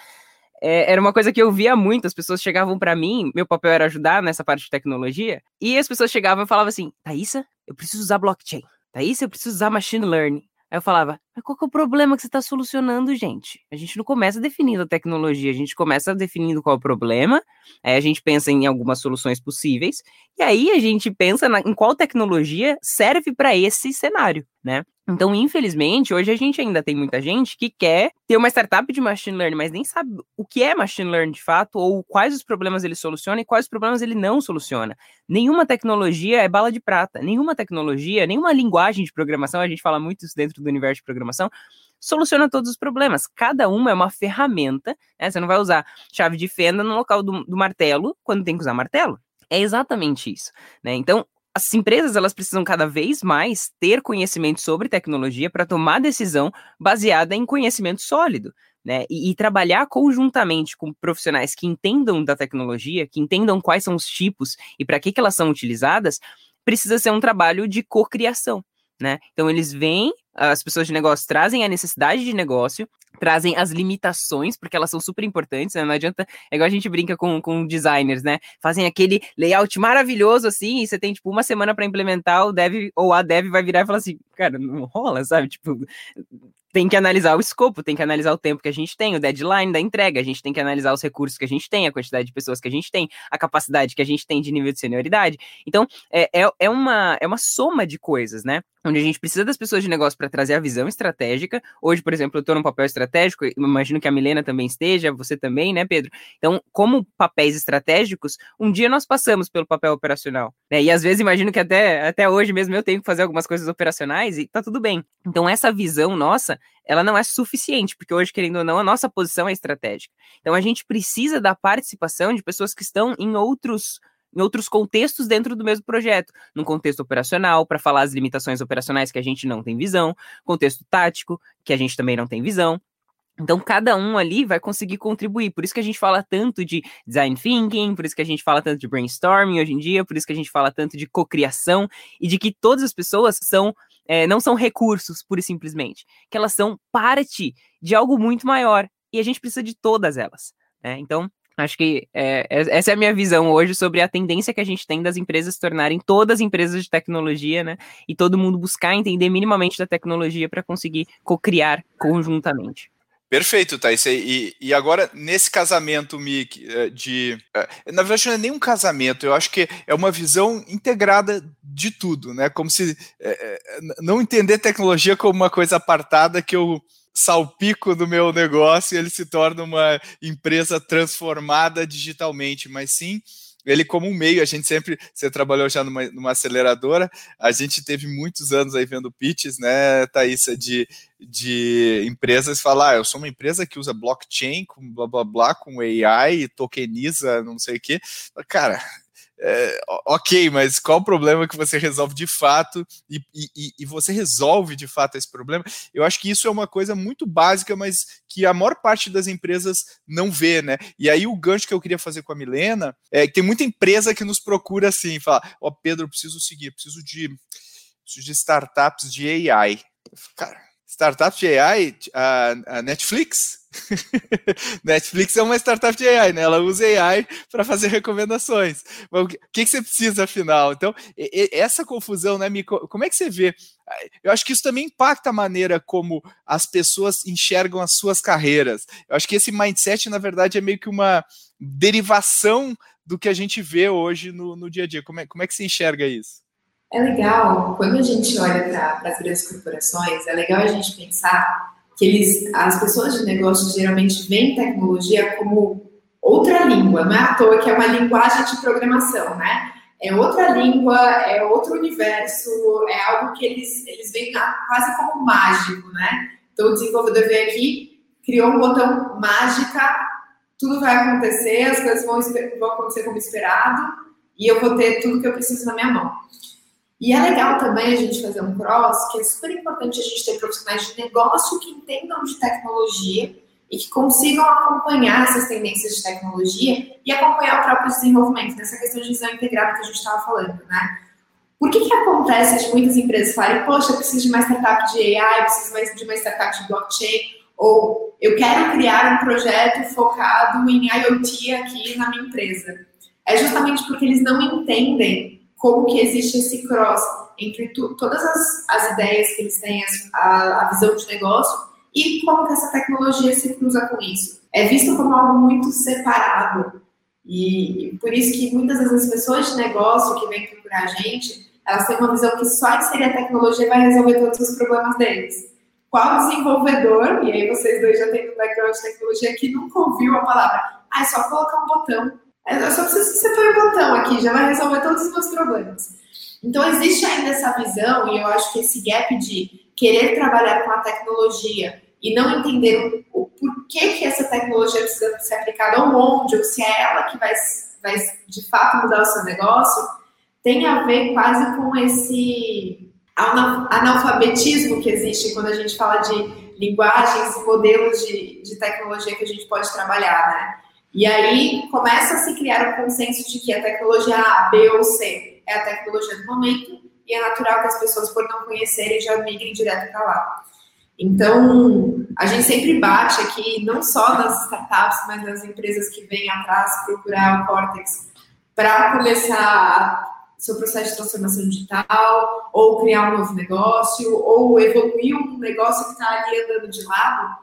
[0.62, 2.06] é, era uma coisa que eu via muito.
[2.06, 5.88] As pessoas chegavam para mim, meu papel era ajudar nessa parte de tecnologia, e as
[5.88, 8.62] pessoas chegavam e falavam assim: Thaísa, eu preciso usar blockchain.
[8.92, 10.44] Thaísa, eu preciso usar machine learning.
[10.70, 13.60] Aí eu falava, mas qual que é o problema que você está solucionando, gente?
[13.70, 17.42] A gente não começa definindo a tecnologia, a gente começa definindo qual é o problema,
[17.84, 20.02] aí a gente pensa em algumas soluções possíveis,
[20.38, 24.82] e aí a gente pensa na, em qual tecnologia serve para esse cenário, né?
[25.08, 29.00] Então, infelizmente, hoje a gente ainda tem muita gente que quer ter uma startup de
[29.00, 32.44] machine learning, mas nem sabe o que é machine learning de fato, ou quais os
[32.44, 34.96] problemas ele soluciona e quais os problemas ele não soluciona.
[35.28, 39.98] Nenhuma tecnologia é bala de prata, nenhuma tecnologia, nenhuma linguagem de programação, a gente fala
[39.98, 41.50] muito isso dentro do universo de programação,
[41.98, 43.26] soluciona todos os problemas.
[43.26, 45.30] Cada uma é uma ferramenta, né?
[45.30, 48.62] Você não vai usar chave de fenda no local do, do martelo quando tem que
[48.62, 49.18] usar martelo.
[49.50, 50.50] É exatamente isso,
[50.82, 50.94] né?
[50.94, 56.50] Então, as empresas elas precisam cada vez mais ter conhecimento sobre tecnologia para tomar decisão
[56.78, 58.52] baseada em conhecimento sólido.
[58.84, 63.94] Né, e, e, trabalhar conjuntamente com profissionais que entendam da tecnologia, que entendam quais são
[63.94, 66.18] os tipos e para que, que elas são utilizadas,
[66.64, 68.64] precisa ser um trabalho de cocriação.
[69.00, 69.20] Né?
[69.32, 74.56] Então eles vêm, as pessoas de negócio trazem a necessidade de negócio, trazem as limitações,
[74.56, 75.84] porque elas são super importantes, né?
[75.84, 78.38] Não adianta, é igual a gente brinca com, com designers, né?
[78.60, 82.90] Fazem aquele layout maravilhoso assim, e você tem tipo uma semana para implementar, o dev
[82.96, 85.48] ou a dev vai virar e falar assim, cara, não rola, sabe?
[85.48, 85.78] Tipo,
[86.72, 89.20] tem que analisar o escopo, tem que analisar o tempo que a gente tem, o
[89.20, 91.92] deadline da entrega, a gente tem que analisar os recursos que a gente tem, a
[91.92, 94.72] quantidade de pessoas que a gente tem, a capacidade que a gente tem de nível
[94.72, 95.36] de senioridade.
[95.66, 98.62] Então, é, é, é uma, é uma soma de coisas, né?
[98.84, 101.62] Onde a gente precisa das pessoas de negócio para trazer a visão estratégica.
[101.80, 103.01] Hoje, por exemplo, eu estou num papel estratégico,
[103.56, 106.10] imagino que a Milena também esteja, você também, né, Pedro?
[106.38, 110.82] Então, como papéis estratégicos, um dia nós passamos pelo papel operacional, né?
[110.82, 113.68] E às vezes imagino que até, até hoje mesmo eu tenho que fazer algumas coisas
[113.68, 115.04] operacionais e tá tudo bem.
[115.26, 119.08] Então, essa visão nossa ela não é suficiente, porque hoje, querendo ou não, a nossa
[119.08, 120.12] posição é estratégica.
[120.40, 124.00] Então a gente precisa da participação de pessoas que estão em outros
[124.34, 129.12] em outros contextos dentro do mesmo projeto, num contexto operacional, para falar as limitações operacionais
[129.12, 132.80] que a gente não tem visão, contexto tático, que a gente também não tem visão.
[133.40, 135.50] Então, cada um ali vai conseguir contribuir.
[135.50, 138.42] Por isso que a gente fala tanto de design thinking, por isso que a gente
[138.42, 141.06] fala tanto de brainstorming hoje em dia, por isso que a gente fala tanto de
[141.06, 141.88] cocriação
[142.20, 143.74] e de que todas as pessoas são
[144.06, 148.88] é, não são recursos, pura e simplesmente, que elas são parte de algo muito maior
[149.12, 150.52] e a gente precisa de todas elas.
[150.82, 150.98] Né?
[150.98, 154.64] Então, acho que é, essa é a minha visão hoje sobre a tendência que a
[154.64, 157.76] gente tem das empresas se tornarem todas empresas de tecnologia, né?
[158.08, 162.91] E todo mundo buscar entender minimamente da tecnologia para conseguir co-criar conjuntamente.
[163.32, 164.04] Perfeito, Thais.
[164.04, 167.38] E, e agora, nesse casamento, Mick, eh, de.
[167.56, 171.42] Eh, na verdade, não é nem um casamento, eu acho que é uma visão integrada
[171.64, 172.50] de tudo, né?
[172.50, 173.58] Como se é,
[174.00, 176.78] não entender tecnologia como uma coisa apartada que eu
[177.14, 183.22] salpico do meu negócio e ele se torna uma empresa transformada digitalmente, mas sim
[183.64, 187.84] ele como um meio, a gente sempre, você trabalhou já numa, numa, aceleradora, a gente
[187.84, 190.88] teve muitos anos aí vendo pitches, né, Thaisa, de,
[191.20, 195.54] de empresas falar, ah, eu sou uma empresa que usa blockchain, com blá blá blá,
[195.54, 198.00] com AI, tokeniza, não sei o quê.
[198.48, 198.82] Cara,
[199.44, 204.12] é, ok, mas qual o problema que você resolve de fato e, e, e, você
[204.12, 205.64] resolve de fato esse problema?
[205.92, 209.26] Eu acho que isso é uma coisa muito básica, mas que a maior parte das
[209.26, 210.78] empresas não vê, né?
[210.96, 213.64] E aí o gancho que eu queria fazer com a Milena é que tem muita
[213.64, 217.28] empresa que nos procura assim, fala, ó, oh, Pedro, preciso seguir, preciso de,
[218.04, 219.80] preciso de startups de AI.
[220.36, 223.61] Cara, startup de AI, a, a Netflix.
[224.84, 226.42] Netflix é uma startup de AI, né?
[226.42, 228.82] Ela usa AI para fazer recomendações.
[229.10, 230.72] O que, que, você precisa afinal?
[230.72, 232.86] Então, e, e, essa confusão, né, Mico?
[232.88, 233.54] Como é que você vê?
[234.22, 238.86] Eu acho que isso também impacta a maneira como as pessoas enxergam as suas carreiras.
[239.08, 241.24] Eu acho que esse mindset, na verdade, é meio que uma
[241.58, 245.02] derivação do que a gente vê hoje no, no dia a dia.
[245.02, 246.42] Como é, como é que você enxerga isso?
[246.92, 251.71] É legal, quando a gente olha para as grandes corporações, é legal a gente pensar
[252.02, 255.88] que eles, as pessoas de negócio geralmente veem tecnologia como
[256.20, 259.70] outra língua, não é à toa que é uma linguagem de programação, né?
[260.02, 262.50] É outra língua, é outro universo,
[262.88, 266.30] é algo que eles, eles veem quase como mágico, né?
[266.52, 269.96] Então o desenvolvedor veio aqui, criou um botão mágica,
[270.58, 272.20] tudo vai acontecer, as coisas vão,
[272.58, 273.80] vão acontecer como esperado,
[274.36, 276.12] e eu vou ter tudo que eu preciso na minha mão.
[277.02, 280.24] E é legal também a gente fazer um cross, que é super importante a gente
[280.24, 283.34] ter profissionais de negócio que entendam de tecnologia
[283.68, 289.02] e que consigam acompanhar essas tendências de tecnologia e acompanhar o próprio desenvolvimento, nessa questão
[289.02, 290.98] de visão integrada que a gente estava falando, né?
[291.58, 295.16] Por que, que acontece de muitas empresas falarem, poxa, eu preciso de uma startup de
[295.16, 297.18] AI, eu preciso de uma startup de blockchain,
[297.56, 302.86] ou eu quero criar um projeto focado em IoT aqui na minha empresa?
[303.26, 307.00] É justamente porque eles não entendem como que existe esse cross
[307.38, 311.56] entre tu, todas as, as, ideias que eles têm, a, a visão de negócio,
[311.94, 314.42] e como que essa tecnologia se cruza com isso.
[314.52, 316.82] É visto como algo muito separado.
[317.24, 321.48] E, por isso que muitas vezes as pessoas de negócio que vêm procurar a gente,
[321.64, 325.54] elas têm uma visão que só inserir a tecnologia vai resolver todos os problemas deles.
[325.90, 330.16] Qual desenvolvedor, e aí vocês dois já têm um background de tecnologia, que nunca ouviu
[330.16, 333.54] a palavra, ah, é só colocar um botão eu só preciso que você põe o
[333.54, 336.02] botão aqui, já vai resolver todos os meus problemas.
[336.42, 340.72] Então, existe ainda essa visão, e eu acho que esse gap de querer trabalhar com
[340.72, 345.94] a tecnologia e não entender o, o porquê que essa tecnologia precisa ser aplicada ou
[345.94, 347.32] onde, ou se é ela que vai,
[347.82, 347.94] vai
[348.28, 349.82] de fato mudar o seu negócio,
[350.42, 356.14] tem a ver quase com esse analfabetismo que existe quando a gente fala de
[356.58, 360.71] linguagens e modelos de, de tecnologia que a gente pode trabalhar, né?
[360.94, 364.84] E aí começa a se criar um consenso de que a tecnologia A, B ou
[364.84, 369.00] C é a tecnologia do momento e é natural que as pessoas, por não conhecerem,
[369.00, 370.44] já migrem direto para lá.
[370.98, 376.30] Então, a gente sempre bate aqui, não só nas startups, mas nas empresas que vêm
[376.30, 378.10] atrás procurar o Cortex
[378.54, 385.38] para começar seu processo de transformação digital, ou criar um novo negócio, ou evoluir um
[385.38, 387.36] negócio que está ali andando de lado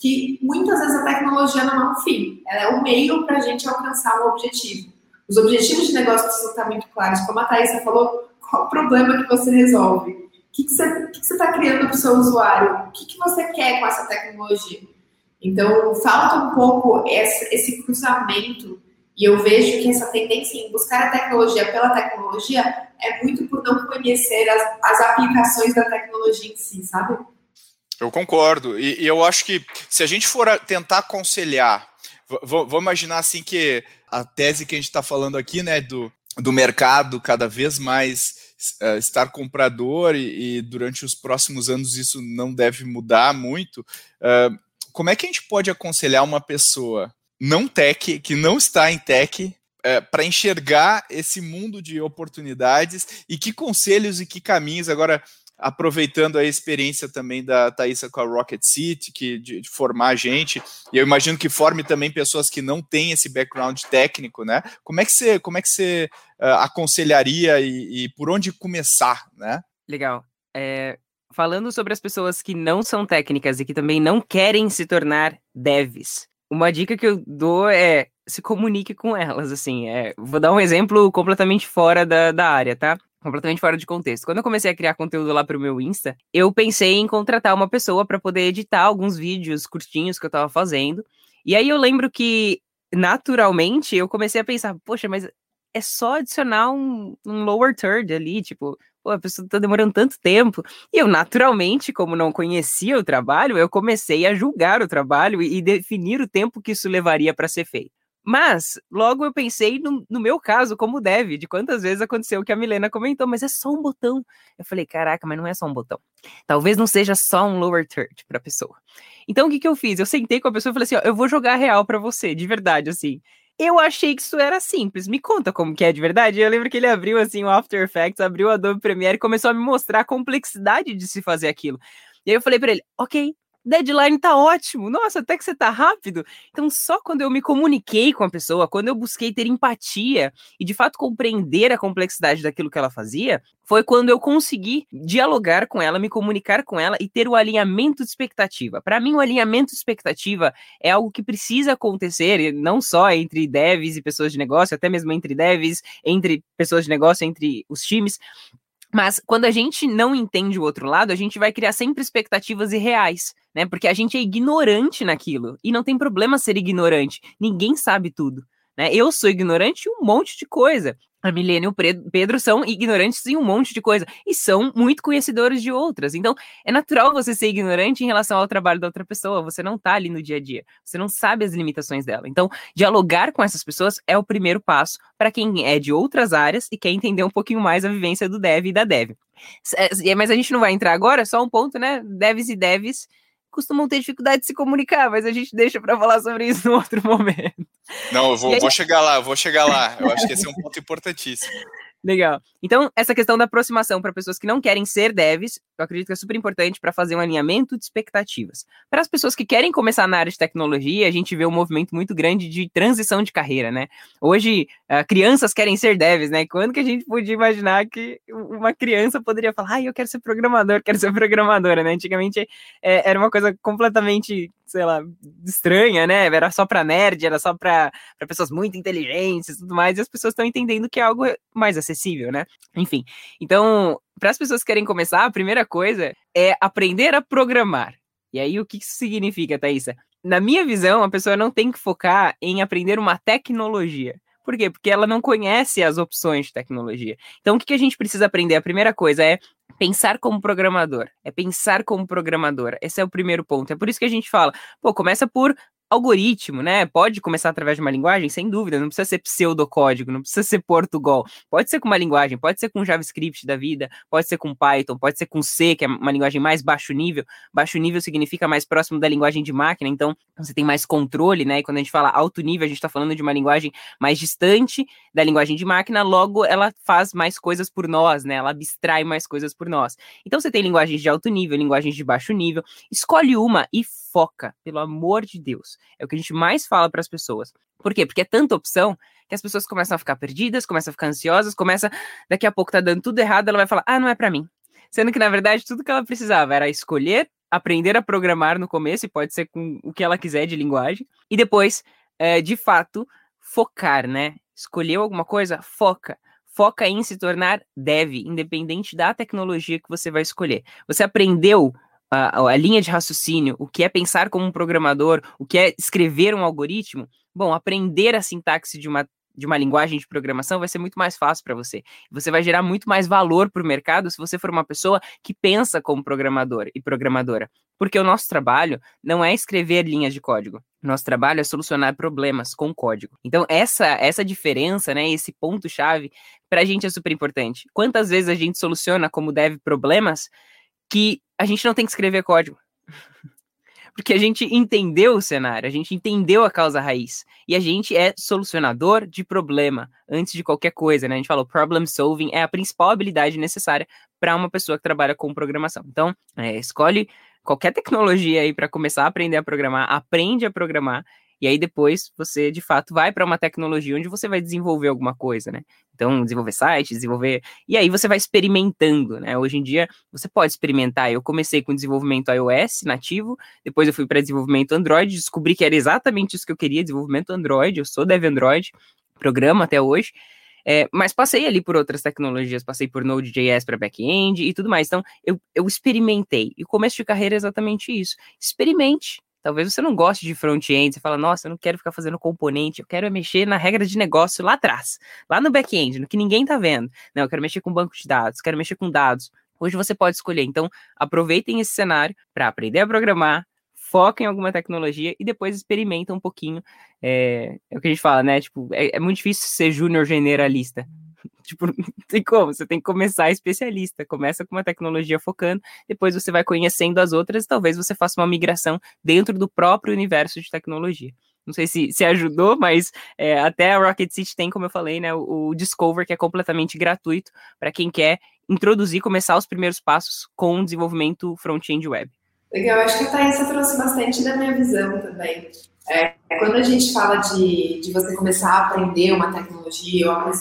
[0.00, 3.36] que muitas vezes a tecnologia não é um fim, ela é o um meio para
[3.36, 4.90] a gente alcançar um objetivo.
[5.28, 7.20] Os objetivos de negócio precisam estar muito claros.
[7.20, 10.12] Como a Thaisa falou, qual o problema que você resolve?
[10.12, 12.88] O que, que você está criando para o seu usuário?
[12.88, 14.80] O que, que você quer com essa tecnologia?
[15.40, 18.80] Então, falta um pouco esse, esse cruzamento
[19.16, 23.62] e eu vejo que essa tendência em buscar a tecnologia pela tecnologia é muito por
[23.62, 27.18] não conhecer as, as aplicações da tecnologia em si, sabe?
[28.00, 28.78] Eu concordo.
[28.78, 31.86] E, e, eu acho que se a gente for tentar aconselhar,
[32.42, 36.52] vamos imaginar assim que a tese que a gente está falando aqui, né, do, do
[36.52, 38.34] mercado cada vez mais
[38.82, 43.80] uh, estar comprador e, e, durante os próximos anos isso não deve mudar muito.
[44.20, 44.58] Uh,
[44.92, 48.98] como é que a gente pode aconselhar uma pessoa não tech, que não está em
[48.98, 55.22] tech, é, para enxergar esse mundo de oportunidades e que conselhos e que caminhos agora
[55.60, 60.62] aproveitando a experiência também da Thaisa com a Rocket City, que de, de, formar gente,
[60.92, 64.62] e eu imagino que forme também pessoas que não têm esse background técnico, né?
[64.82, 66.08] Como é que você, como é que você
[66.40, 69.60] uh, aconselharia e, e, por onde começar, né?
[69.88, 70.24] Legal.
[70.56, 70.98] É,
[71.32, 75.38] falando sobre as pessoas que não são técnicas e que também não querem se tornar
[75.54, 80.52] devs, uma dica que eu dou é se comunique com elas, assim, é, vou dar
[80.52, 82.98] um exemplo completamente fora da, da área, tá?
[83.20, 84.24] Completamente fora de contexto.
[84.24, 87.68] Quando eu comecei a criar conteúdo lá pro meu Insta, eu pensei em contratar uma
[87.68, 91.04] pessoa para poder editar alguns vídeos curtinhos que eu tava fazendo.
[91.44, 92.60] E aí eu lembro que
[92.92, 95.28] naturalmente eu comecei a pensar, poxa, mas
[95.72, 100.18] é só adicionar um, um lower third ali, tipo, pô, a pessoa tá demorando tanto
[100.20, 100.62] tempo.
[100.92, 105.58] E eu, naturalmente, como não conhecia o trabalho, eu comecei a julgar o trabalho e,
[105.58, 107.99] e definir o tempo que isso levaria para ser feito.
[108.30, 112.44] Mas, logo eu pensei no, no, meu caso, como deve, de quantas vezes aconteceu o
[112.44, 114.24] que a Milena comentou, mas é só um botão.
[114.56, 115.98] Eu falei, caraca, mas não é só um botão.
[116.46, 118.76] Talvez não seja só um lower third para a pessoa.
[119.26, 119.98] Então, o que, que eu fiz?
[119.98, 122.32] Eu sentei com a pessoa e falei assim: ó, eu vou jogar real para você,
[122.32, 123.20] de verdade, assim.
[123.58, 125.08] Eu achei que isso era simples.
[125.08, 126.40] Me conta como que é de verdade.
[126.40, 129.50] Eu lembro que ele abriu assim o After Effects, abriu o Adobe Premiere e começou
[129.50, 131.80] a me mostrar a complexidade de se fazer aquilo.
[132.24, 135.70] E aí eu falei para ele: ok, deadline tá ótimo, nossa, até que você tá
[135.70, 136.24] rápido.
[136.50, 140.64] Então, só quando eu me comuniquei com a pessoa, quando eu busquei ter empatia e
[140.64, 145.80] de fato compreender a complexidade daquilo que ela fazia, foi quando eu consegui dialogar com
[145.80, 148.82] ela, me comunicar com ela e ter o alinhamento de expectativa.
[148.82, 153.96] Para mim, o alinhamento de expectativa é algo que precisa acontecer, não só entre devs
[153.96, 158.18] e pessoas de negócio, até mesmo entre devs, entre pessoas de negócio, entre os times,
[158.92, 162.72] mas quando a gente não entende o outro lado, a gente vai criar sempre expectativas
[162.72, 163.66] irreais, né?
[163.66, 165.56] Porque a gente é ignorante naquilo.
[165.62, 167.20] E não tem problema ser ignorante.
[167.38, 168.42] Ninguém sabe tudo.
[168.80, 168.94] Né?
[168.94, 171.74] Eu sou ignorante em um monte de coisa a Milene e o
[172.10, 176.14] Pedro são ignorantes em um monte de coisa e são muito conhecedores de outras.
[176.14, 179.42] Então, é natural você ser ignorante em relação ao trabalho da outra pessoa.
[179.42, 182.26] Você não tá ali no dia a dia, você não sabe as limitações dela.
[182.26, 186.66] Então, dialogar com essas pessoas é o primeiro passo para quem é de outras áreas
[186.72, 189.10] e quer entender um pouquinho mais a vivência do dev e da dev.
[189.76, 192.02] É, mas a gente não vai entrar agora, só um ponto, né?
[192.02, 193.06] Devs e devs
[193.50, 196.72] costumam ter dificuldade de se comunicar, mas a gente deixa para falar sobre isso em
[196.72, 197.66] outro momento.
[198.12, 198.60] Não, eu vou, aí...
[198.60, 199.96] vou chegar lá, vou chegar lá.
[199.98, 201.52] Eu acho que esse é um ponto importantíssimo.
[202.02, 202.40] Legal.
[202.62, 206.12] Então, essa questão da aproximação para pessoas que não querem ser devs, eu acredito que
[206.14, 208.64] é super importante para fazer um alinhamento de expectativas.
[208.88, 211.94] Para as pessoas que querem começar na área de tecnologia, a gente vê um movimento
[211.94, 213.86] muito grande de transição de carreira, né?
[214.18, 216.46] Hoje, uh, crianças querem ser devs, né?
[216.46, 220.20] Quando que a gente podia imaginar que uma criança poderia falar, ah, eu quero ser
[220.20, 221.92] programador, quero ser programadora, né?
[221.92, 222.48] Antigamente
[222.82, 225.02] é, era uma coisa completamente sei lá,
[225.44, 226.26] estranha, né?
[226.26, 227.90] Era só para nerd, era só para
[228.28, 231.76] pessoas muito inteligentes e tudo mais, e as pessoas estão entendendo que é algo mais
[231.76, 232.46] acessível, né?
[232.76, 233.04] Enfim,
[233.40, 237.94] então, para as pessoas que querem começar, a primeira coisa é aprender a programar.
[238.32, 239.96] E aí, o que isso significa, Thaisa?
[240.22, 244.20] Na minha visão, a pessoa não tem que focar em aprender uma tecnologia.
[244.44, 244.70] Por quê?
[244.70, 247.16] Porque ela não conhece as opções de tecnologia.
[247.40, 248.54] Então, o que a gente precisa aprender?
[248.54, 249.38] A primeira coisa é
[249.80, 251.08] pensar como programador.
[251.24, 252.76] É pensar como programador.
[252.82, 253.72] Esse é o primeiro ponto.
[253.72, 255.56] É por isso que a gente fala, pô, começa por
[255.90, 256.86] algoritmo, né?
[256.86, 260.60] Pode começar através de uma linguagem, sem dúvida, não precisa ser pseudocódigo, não precisa ser
[260.60, 261.26] Portugal.
[261.50, 264.96] Pode ser com uma linguagem, pode ser com JavaScript da vida, pode ser com Python,
[264.96, 267.24] pode ser com C, que é uma linguagem mais baixo nível.
[267.52, 271.58] Baixo nível significa mais próximo da linguagem de máquina, então você tem mais controle, né?
[271.58, 274.16] E quando a gente fala alto nível, a gente está falando de uma linguagem mais
[274.16, 278.36] distante da linguagem de máquina, logo ela faz mais coisas por nós, né?
[278.36, 279.96] Ela abstrai mais coisas por nós.
[280.24, 282.62] Então você tem linguagens de alto nível, linguagens de baixo nível.
[282.92, 285.76] Escolhe uma e foca, pelo amor de Deus.
[285.98, 287.52] É o que a gente mais fala para as pessoas.
[287.78, 288.06] Por quê?
[288.06, 288.96] Porque é tanta opção
[289.28, 291.90] que as pessoas começam a ficar perdidas, começam a ficar ansiosas, começa
[292.28, 294.46] daqui a pouco tá dando tudo errado, ela vai falar: "Ah, não é para mim".
[294.90, 299.06] Sendo que na verdade tudo que ela precisava era escolher, aprender a programar no começo,
[299.06, 301.84] e pode ser com o que ela quiser de linguagem, e depois,
[302.18, 303.06] é, de fato,
[303.40, 304.36] focar, né?
[304.54, 305.62] Escolheu alguma coisa?
[305.62, 306.18] Foca
[306.52, 310.62] foca em se tornar dev, independente da tecnologia que você vai escolher.
[310.86, 311.72] Você aprendeu
[312.10, 315.74] a, a, linha de raciocínio, o que é pensar como um programador, o que é
[315.78, 320.68] escrever um algoritmo, bom, aprender a sintaxe de uma, de uma linguagem de programação vai
[320.68, 321.82] ser muito mais fácil para você.
[322.10, 325.32] Você vai gerar muito mais valor para o mercado se você for uma pessoa que
[325.32, 327.50] pensa como programador e programadora.
[327.78, 330.62] Porque o nosso trabalho não é escrever linhas de código.
[330.82, 333.18] Nosso trabalho é solucionar problemas com código.
[333.24, 336.10] Então, essa essa diferença, né, esse ponto-chave,
[336.48, 337.66] para a gente é super importante.
[337.72, 340.28] Quantas vezes a gente soluciona como deve problemas
[340.90, 342.58] que a gente não tem que escrever código.
[343.94, 347.24] Porque a gente entendeu o cenário, a gente entendeu a causa raiz.
[347.46, 351.14] E a gente é solucionador de problema antes de qualquer coisa, né?
[351.14, 353.86] A gente falou problem solving é a principal habilidade necessária
[354.18, 355.82] para uma pessoa que trabalha com programação.
[355.86, 357.08] Então, é, escolhe
[357.42, 361.04] qualquer tecnologia aí para começar a aprender a programar, aprende a programar
[361.40, 365.14] e aí depois você de fato vai para uma tecnologia onde você vai desenvolver alguma
[365.14, 365.62] coisa, né?
[365.94, 367.42] Então, desenvolver sites, desenvolver.
[367.68, 369.36] E aí você vai experimentando, né?
[369.36, 371.12] Hoje em dia você pode experimentar.
[371.12, 375.74] Eu comecei com desenvolvimento iOS nativo, depois eu fui para desenvolvimento Android, descobri que era
[375.74, 377.78] exatamente isso que eu queria, desenvolvimento Android.
[377.78, 378.72] Eu sou dev Android,
[379.18, 380.12] programa até hoje.
[380.66, 384.86] É, mas passei ali por outras tecnologias, passei por Node.js para back-end e tudo mais.
[384.86, 386.52] Então, eu, eu experimentei.
[386.56, 388.16] E o começo de carreira é exatamente isso.
[388.38, 392.18] Experimente, Talvez você não goste de front-end, você fala, nossa, eu não quero ficar fazendo
[392.18, 394.98] componente, eu quero é mexer na regra de negócio lá atrás,
[395.28, 396.90] lá no back-end, no que ninguém tá vendo.
[397.14, 399.30] Não, eu quero mexer com banco de dados, quero mexer com dados.
[399.58, 400.42] Hoje você pode escolher.
[400.42, 403.46] Então, aproveitem esse cenário para aprender a programar,
[403.90, 406.62] foca em alguma tecnologia e depois experimenta um pouquinho.
[407.02, 408.40] É, é o que a gente fala, né?
[408.40, 410.86] Tipo, é, é muito difícil ser júnior generalista.
[411.42, 411.74] Tipo, não
[412.06, 414.06] tem como, você tem que começar especialista.
[414.06, 418.20] Começa com uma tecnologia focando, depois você vai conhecendo as outras e talvez você faça
[418.20, 421.12] uma migração dentro do próprio universo de tecnologia.
[421.44, 425.00] Não sei se, se ajudou, mas é, até a Rocket City tem, como eu falei,
[425.00, 429.80] né, o, o Discover, que é completamente gratuito para quem quer introduzir, começar os primeiros
[429.80, 432.19] passos com o desenvolvimento front-end web.
[432.52, 435.50] Legal, acho que a Thaisa trouxe bastante da minha visão também.
[435.88, 440.32] É, quando a gente fala de, de você começar a aprender uma tecnologia ou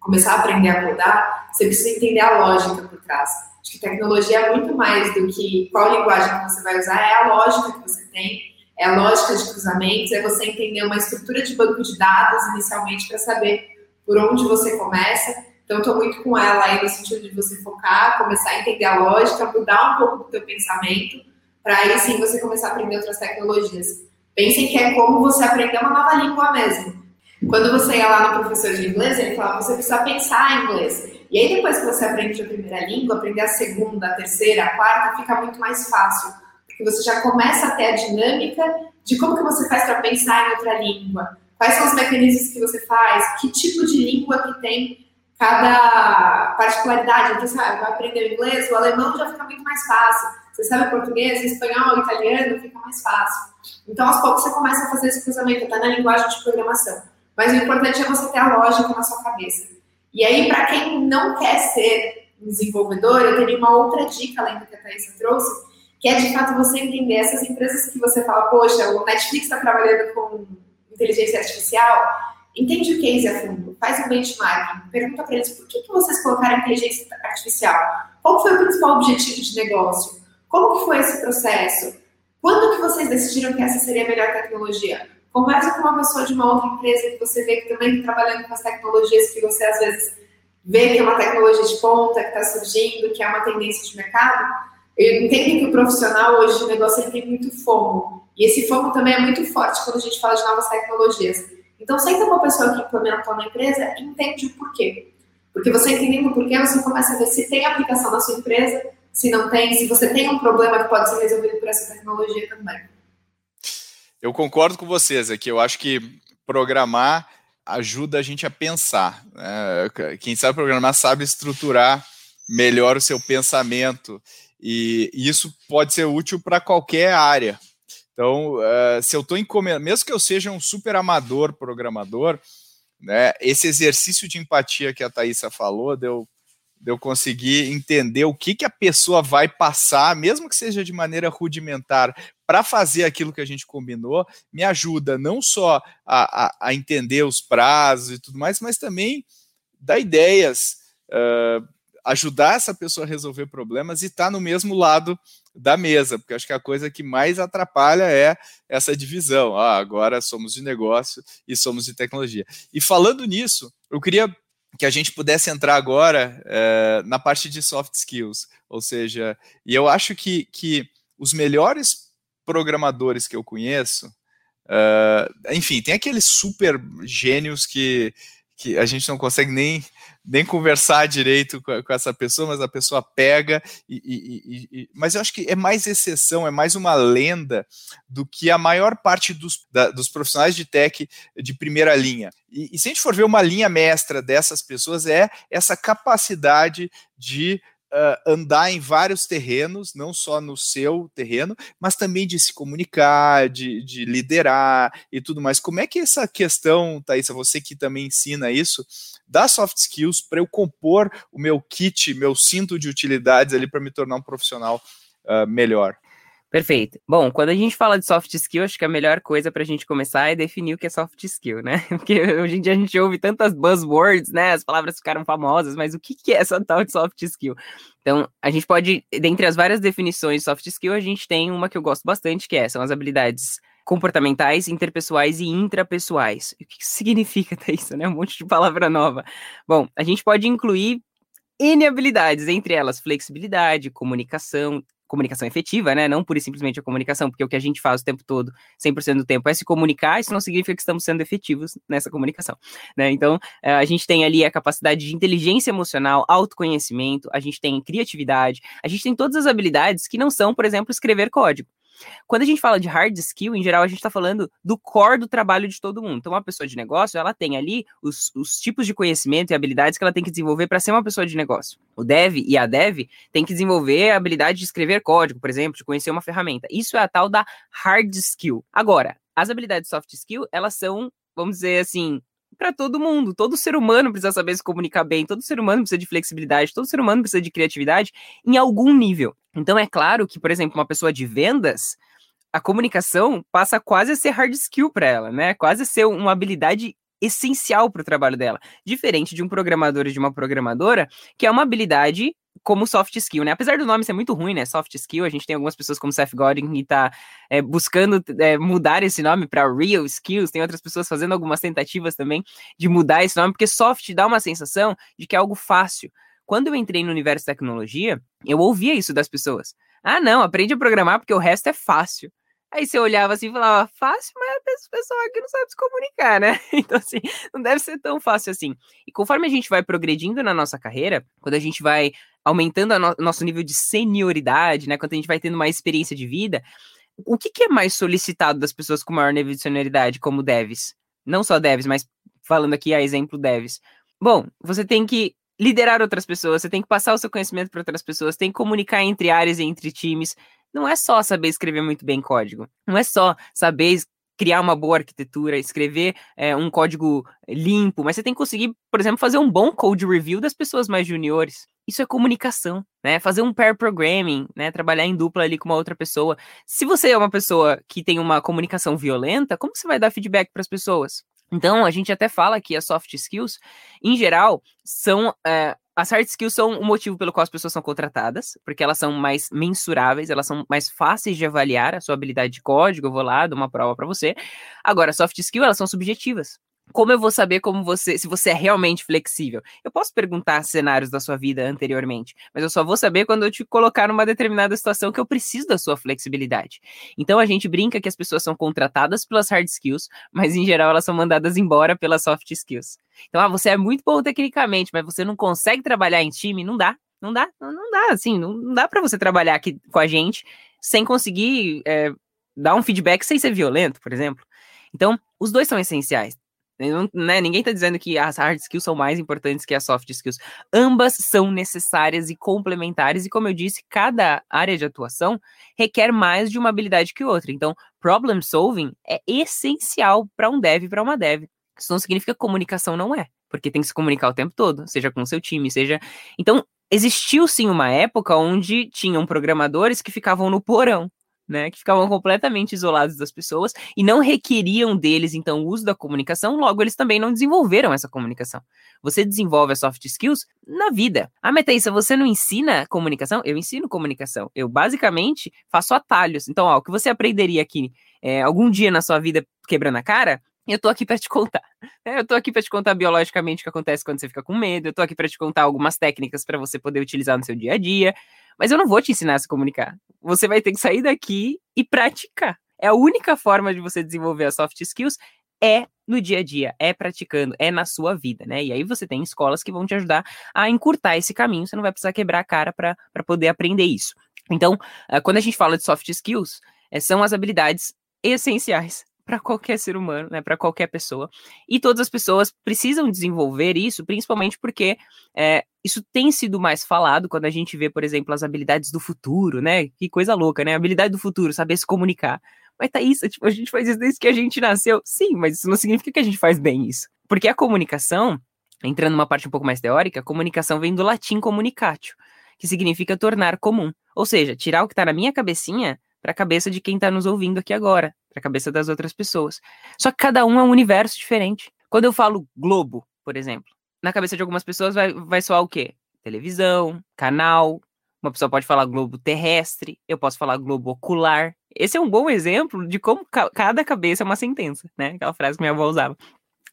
[0.00, 3.30] começar a aprender a codar, você precisa entender a lógica por trás.
[3.60, 7.14] Acho que tecnologia é muito mais do que qual linguagem que você vai usar, é
[7.14, 8.40] a lógica que você tem,
[8.78, 13.06] é a lógica de cruzamentos, é você entender uma estrutura de banco de dados inicialmente
[13.06, 13.68] para saber
[14.06, 15.49] por onde você começa.
[15.70, 18.98] Então, estou muito com ela aí no sentido de você focar, começar a entender a
[18.98, 21.24] lógica, mudar um pouco do teu pensamento,
[21.62, 23.86] para aí sim você começar a aprender outras tecnologias.
[24.34, 27.00] Pensem que é como você aprender uma nova língua mesmo.
[27.48, 31.08] Quando você ia lá no professor de inglês, ele falava você precisa pensar em inglês.
[31.30, 34.76] E aí depois que você aprende a primeira língua, aprender a segunda, a terceira, a
[34.76, 36.32] quarta, fica muito mais fácil.
[36.66, 38.64] Porque você já começa a ter a dinâmica
[39.04, 41.38] de como que você faz para pensar em outra língua.
[41.56, 45.09] Quais são os mecanismos que você faz, que tipo de língua que tem
[45.40, 47.32] cada particularidade.
[47.32, 50.28] Então, você vai aprender inglês, o alemão já fica muito mais fácil.
[50.52, 53.54] Você sabe português, espanhol, italiano, fica mais fácil.
[53.88, 57.02] Então, aos poucos, você começa a fazer esse cruzamento, até na linguagem de programação.
[57.34, 59.68] Mas o importante é você ter a lógica na sua cabeça.
[60.12, 64.66] E aí, para quem não quer ser desenvolvedor, eu teria uma outra dica, além do
[64.66, 68.42] que a Thaisa trouxe, que é de fato você entender essas empresas que você fala,
[68.48, 70.46] poxa, o Netflix está trabalhando com
[70.92, 75.82] inteligência artificial, entende o case a fundo, faz um benchmarking, pergunta para eles por que,
[75.82, 77.80] que vocês colocaram inteligência artificial,
[78.22, 81.96] qual foi o principal objetivo de negócio, como que foi esse processo,
[82.40, 85.08] quando que vocês decidiram que essa seria a melhor tecnologia?
[85.32, 88.48] Conversa com uma pessoa de uma outra empresa que você vê que também está trabalhando
[88.48, 90.14] com as tecnologias que você às vezes
[90.64, 93.96] vê que é uma tecnologia de ponta, que está surgindo, que é uma tendência de
[93.96, 94.70] mercado.
[94.96, 98.28] Eu entendo que o profissional hoje de negócio ele tem muito fomo.
[98.36, 101.44] E esse fomo também é muito forte quando a gente fala de novas tecnologias.
[101.80, 105.12] Então, senta com a pessoa que implementou na empresa entende o porquê.
[105.52, 108.82] Porque você entendendo o porquê, você começa a ver se tem aplicação na sua empresa,
[109.12, 112.48] se não tem, se você tem um problema que pode ser resolvido por essa tecnologia
[112.48, 112.80] também.
[114.22, 115.50] Eu concordo com vocês aqui.
[115.50, 116.00] Eu acho que
[116.46, 117.26] programar
[117.64, 119.24] ajuda a gente a pensar.
[119.32, 120.16] Né?
[120.18, 122.04] Quem sabe programar sabe estruturar
[122.48, 124.22] melhor o seu pensamento.
[124.60, 127.58] E isso pode ser útil para qualquer área.
[128.20, 132.38] Então, uh, se eu estou encomendando, mesmo que eu seja um super amador programador,
[133.00, 136.28] né, esse exercício de empatia que a Thaisa falou, deu
[136.78, 140.92] de eu conseguir entender o que, que a pessoa vai passar, mesmo que seja de
[140.92, 142.14] maneira rudimentar,
[142.46, 147.22] para fazer aquilo que a gente combinou, me ajuda não só a, a, a entender
[147.22, 149.24] os prazos e tudo mais, mas também
[149.80, 150.76] dar ideias,
[151.10, 151.66] uh,
[152.04, 155.18] ajudar essa pessoa a resolver problemas e estar tá no mesmo lado
[155.54, 158.36] da mesa, porque acho que a coisa que mais atrapalha é
[158.68, 159.56] essa divisão.
[159.56, 162.44] Ah, agora somos de negócio e somos de tecnologia.
[162.72, 164.34] E falando nisso, eu queria
[164.78, 169.36] que a gente pudesse entrar agora é, na parte de soft skills, ou seja,
[169.66, 170.88] e eu acho que, que
[171.18, 172.10] os melhores
[172.46, 174.06] programadores que eu conheço,
[174.66, 178.14] uh, enfim, tem aqueles super gênios que,
[178.60, 179.82] que a gente não consegue nem
[180.22, 185.14] nem conversar direito com, com, essa pessoa, mas a pessoa pega e, e, e, mas
[185.14, 187.66] eu acho que é mais exceção, é mais uma lenda
[188.06, 192.30] do que a maior parte dos, da, dos profissionais de tech de primeira linha.
[192.52, 197.62] E, se a gente for ver uma linha mestra dessas pessoas é essa capacidade de
[197.92, 203.48] uh, andar em vários terrenos, não só no seu terreno, mas também de se comunicar,
[203.48, 205.60] de, de liderar e tudo mais.
[205.60, 208.86] Como é que essa questão, Thaisa, você que também ensina isso,
[209.26, 213.80] dá soft skills para eu compor o meu kit, meu cinto de utilidades ali para
[213.80, 214.82] me tornar um profissional
[215.24, 215.96] uh, melhor?
[216.50, 216.98] Perfeito.
[217.08, 219.64] Bom, quando a gente fala de soft skill, acho que a melhor coisa para a
[219.64, 221.78] gente começar é definir o que é soft skill, né?
[221.88, 224.52] Porque hoje em dia a gente ouve tantas buzzwords, né?
[224.52, 227.54] As palavras ficaram famosas, mas o que, é essa tal de soft skill?
[228.00, 231.68] Então, a gente pode, dentre as várias definições de soft skill, a gente tem uma
[231.68, 236.52] que eu gosto bastante, que é, são as habilidades comportamentais, interpessoais e intrapessoais.
[236.60, 238.08] O que significa isso, né?
[238.08, 239.24] Um monte de palavra nova.
[239.68, 241.00] Bom, a gente pode incluir
[241.60, 246.06] N habilidades, entre elas flexibilidade, comunicação, comunicação efetiva, né?
[246.06, 248.52] Não pura e simplesmente a comunicação, porque o que a gente faz o tempo todo,
[248.78, 252.56] 100% do tempo, é se comunicar, isso não significa que estamos sendo efetivos nessa comunicação,
[252.96, 253.10] né?
[253.10, 257.80] Então, eh, a gente tem ali a capacidade de inteligência emocional, autoconhecimento, a gente tem
[257.82, 261.68] criatividade, a gente tem todas as habilidades que não são, por exemplo, escrever código.
[262.26, 265.18] Quando a gente fala de hard skill, em geral, a gente está falando do core
[265.18, 266.18] do trabalho de todo mundo.
[266.18, 269.98] Então, uma pessoa de negócio, ela tem ali os, os tipos de conhecimento e habilidades
[269.98, 271.78] que ela tem que desenvolver para ser uma pessoa de negócio.
[271.96, 275.76] O dev e a dev tem que desenvolver a habilidade de escrever código, por exemplo,
[275.76, 276.66] de conhecer uma ferramenta.
[276.70, 278.64] Isso é a tal da hard skill.
[278.72, 282.20] Agora, as habilidades soft skill, elas são, vamos dizer assim,
[282.58, 283.34] para todo mundo.
[283.34, 286.86] Todo ser humano precisa saber se comunicar bem, todo ser humano precisa de flexibilidade, todo
[286.86, 288.12] ser humano precisa de criatividade
[288.46, 289.34] em algum nível.
[289.54, 291.96] Então é claro que, por exemplo, uma pessoa de vendas,
[292.52, 295.54] a comunicação passa quase a ser hard skill para ela, né?
[295.54, 300.12] Quase a ser uma habilidade essencial para o trabalho dela, diferente de um programador e
[300.12, 303.52] de uma programadora, que é uma habilidade como soft skill, né?
[303.52, 304.64] Apesar do nome ser muito ruim, né?
[304.64, 307.12] Soft skill, a gente tem algumas pessoas como Seth Godin que tá
[307.48, 312.14] é, buscando é, mudar esse nome para real skills, tem outras pessoas fazendo algumas tentativas
[312.14, 312.42] também
[312.78, 316.10] de mudar esse nome, porque soft dá uma sensação de que é algo fácil.
[316.44, 319.74] Quando eu entrei no universo de tecnologia, eu ouvia isso das pessoas.
[320.02, 322.32] Ah, não, aprende a programar porque o resto é fácil.
[322.72, 326.40] Aí você olhava assim e falava, fácil, mas o pessoal aqui não sabe se comunicar,
[326.40, 326.60] né?
[326.72, 327.20] Então, assim,
[327.52, 328.76] não deve ser tão fácil assim.
[329.06, 332.12] E conforme a gente vai progredindo na nossa carreira, quando a gente vai
[332.44, 334.98] aumentando o no nosso nível de senioridade, né?
[335.00, 336.62] A gente vai tendo mais experiência de vida,
[337.26, 340.94] o que, que, é mais solicitado das pessoas com maior nível de senioridade, como devs?
[341.24, 342.06] Não só devs, mas
[342.42, 343.80] falando aqui a exemplo devs.
[344.20, 347.80] Bom, você tem que liderar outras pessoas, você tem que passar o seu conhecimento para
[347.80, 350.34] outras pessoas, tem que comunicar entre áreas e entre times.
[350.72, 352.68] Não é só saber escrever muito bem código.
[352.86, 354.00] Não é só saber
[354.38, 358.98] criar uma boa arquitetura, escrever é, um código limpo, mas você tem que conseguir, por
[358.98, 361.66] exemplo, fazer um bom code review das pessoas mais juniores.
[361.90, 363.18] Isso é comunicação, né?
[363.18, 364.70] Fazer um pair programming, né?
[364.70, 366.36] Trabalhar em dupla ali com uma outra pessoa.
[366.64, 370.52] Se você é uma pessoa que tem uma comunicação violenta, como você vai dar feedback
[370.52, 371.24] para as pessoas?
[371.50, 373.58] Então, a gente até fala que as soft skills,
[374.00, 375.34] em geral, são.
[375.44, 378.96] É, as hard skills são o motivo pelo qual as pessoas são contratadas, porque elas
[378.96, 383.08] são mais mensuráveis, elas são mais fáceis de avaliar a sua habilidade de código.
[383.08, 384.36] Eu vou lá, dou uma prova para você.
[384.84, 386.56] Agora, soft skills, elas são subjetivas
[386.92, 389.62] como eu vou saber como você, se você é realmente flexível?
[389.84, 393.50] Eu posso perguntar cenários da sua vida anteriormente, mas eu só vou saber quando eu
[393.50, 396.80] te colocar numa determinada situação que eu preciso da sua flexibilidade.
[397.16, 400.90] Então a gente brinca que as pessoas são contratadas pelas hard skills, mas em geral
[400.90, 402.98] elas são mandadas embora pelas soft skills.
[403.28, 406.76] Então, ah, você é muito bom tecnicamente, mas você não consegue trabalhar em time, não
[406.76, 406.96] dá.
[407.20, 410.42] Não dá, não dá, assim, não dá para você trabalhar aqui com a gente
[410.80, 412.14] sem conseguir é,
[412.56, 414.42] dar um feedback sem ser violento, por exemplo.
[414.94, 416.39] Então, os dois são essenciais.
[417.12, 420.38] Né, ninguém está dizendo que as hard skills são mais importantes que as soft skills.
[420.72, 425.38] Ambas são necessárias e complementares, e como eu disse, cada área de atuação
[425.78, 427.52] requer mais de uma habilidade que outra.
[427.52, 431.44] Então, problem solving é essencial para um dev e para uma dev.
[431.78, 434.88] Isso não significa que comunicação não é, porque tem que se comunicar o tempo todo,
[434.88, 436.00] seja com o seu time, seja.
[436.38, 441.10] Então, existiu sim uma época onde tinham programadores que ficavam no porão
[441.50, 445.94] né, que ficavam completamente isolados das pessoas e não requeriam deles, então, o uso da
[445.94, 448.62] comunicação, logo eles também não desenvolveram essa comunicação.
[449.02, 451.30] Você desenvolve as soft skills na vida.
[451.42, 453.42] Ah, Metaísa, você não ensina comunicação?
[453.44, 454.50] Eu ensino comunicação.
[454.54, 456.48] Eu, basicamente, faço atalhos.
[456.48, 457.92] Então, ó, o que você aprenderia aqui
[458.22, 460.42] é, algum dia na sua vida quebrando a cara,
[460.72, 461.62] eu tô aqui para te contar.
[462.04, 464.56] É, eu tô aqui para te contar biologicamente o que acontece quando você fica com
[464.56, 464.88] medo.
[464.88, 467.74] Eu tô aqui para te contar algumas técnicas para você poder utilizar no seu dia
[467.74, 468.14] a dia.
[468.58, 469.96] Mas eu não vou te ensinar a se comunicar.
[470.20, 472.58] Você vai ter que sair daqui e praticar.
[472.80, 475.16] É a única forma de você desenvolver as soft skills
[475.62, 478.64] é no dia a dia, é praticando, é na sua vida, né?
[478.64, 481.82] E aí você tem escolas que vão te ajudar a encurtar esse caminho, você não
[481.82, 484.14] vai precisar quebrar a cara para poder aprender isso.
[484.50, 484.76] Então,
[485.08, 486.60] ah, quando a gente fala de soft skills,
[486.90, 491.30] eh, são as habilidades essenciais para qualquer ser humano, né, para qualquer pessoa.
[491.68, 494.98] E todas as pessoas precisam desenvolver isso, principalmente porque
[495.36, 498.98] é, isso tem sido mais falado quando a gente vê, por exemplo, as habilidades do
[498.98, 499.86] futuro, né?
[499.86, 500.74] Que coisa louca, né?
[500.74, 502.42] habilidade do futuro, saber se comunicar.
[502.76, 505.00] Mas tá isso, tipo, a gente faz isso desde que a gente nasceu.
[505.04, 507.06] Sim, mas isso não significa que a gente faz bem isso.
[507.28, 508.36] Porque a comunicação,
[508.82, 512.16] entrando numa parte um pouco mais teórica, a comunicação vem do latim comunicatio,
[512.58, 513.92] que significa tornar comum.
[514.16, 517.10] Ou seja, tirar o que está na minha cabecinha para a cabeça de quem está
[517.10, 519.60] nos ouvindo aqui agora, para a cabeça das outras pessoas.
[519.98, 521.72] Só que cada um é um universo diferente.
[521.88, 525.68] Quando eu falo globo, por exemplo, na cabeça de algumas pessoas vai, vai soar o
[525.68, 525.94] quê?
[526.22, 527.80] Televisão, canal.
[528.22, 531.54] Uma pessoa pode falar globo terrestre, eu posso falar globo ocular.
[531.74, 535.12] Esse é um bom exemplo de como ca cada cabeça é uma sentença, né?
[535.12, 536.16] Aquela frase que minha avó usava.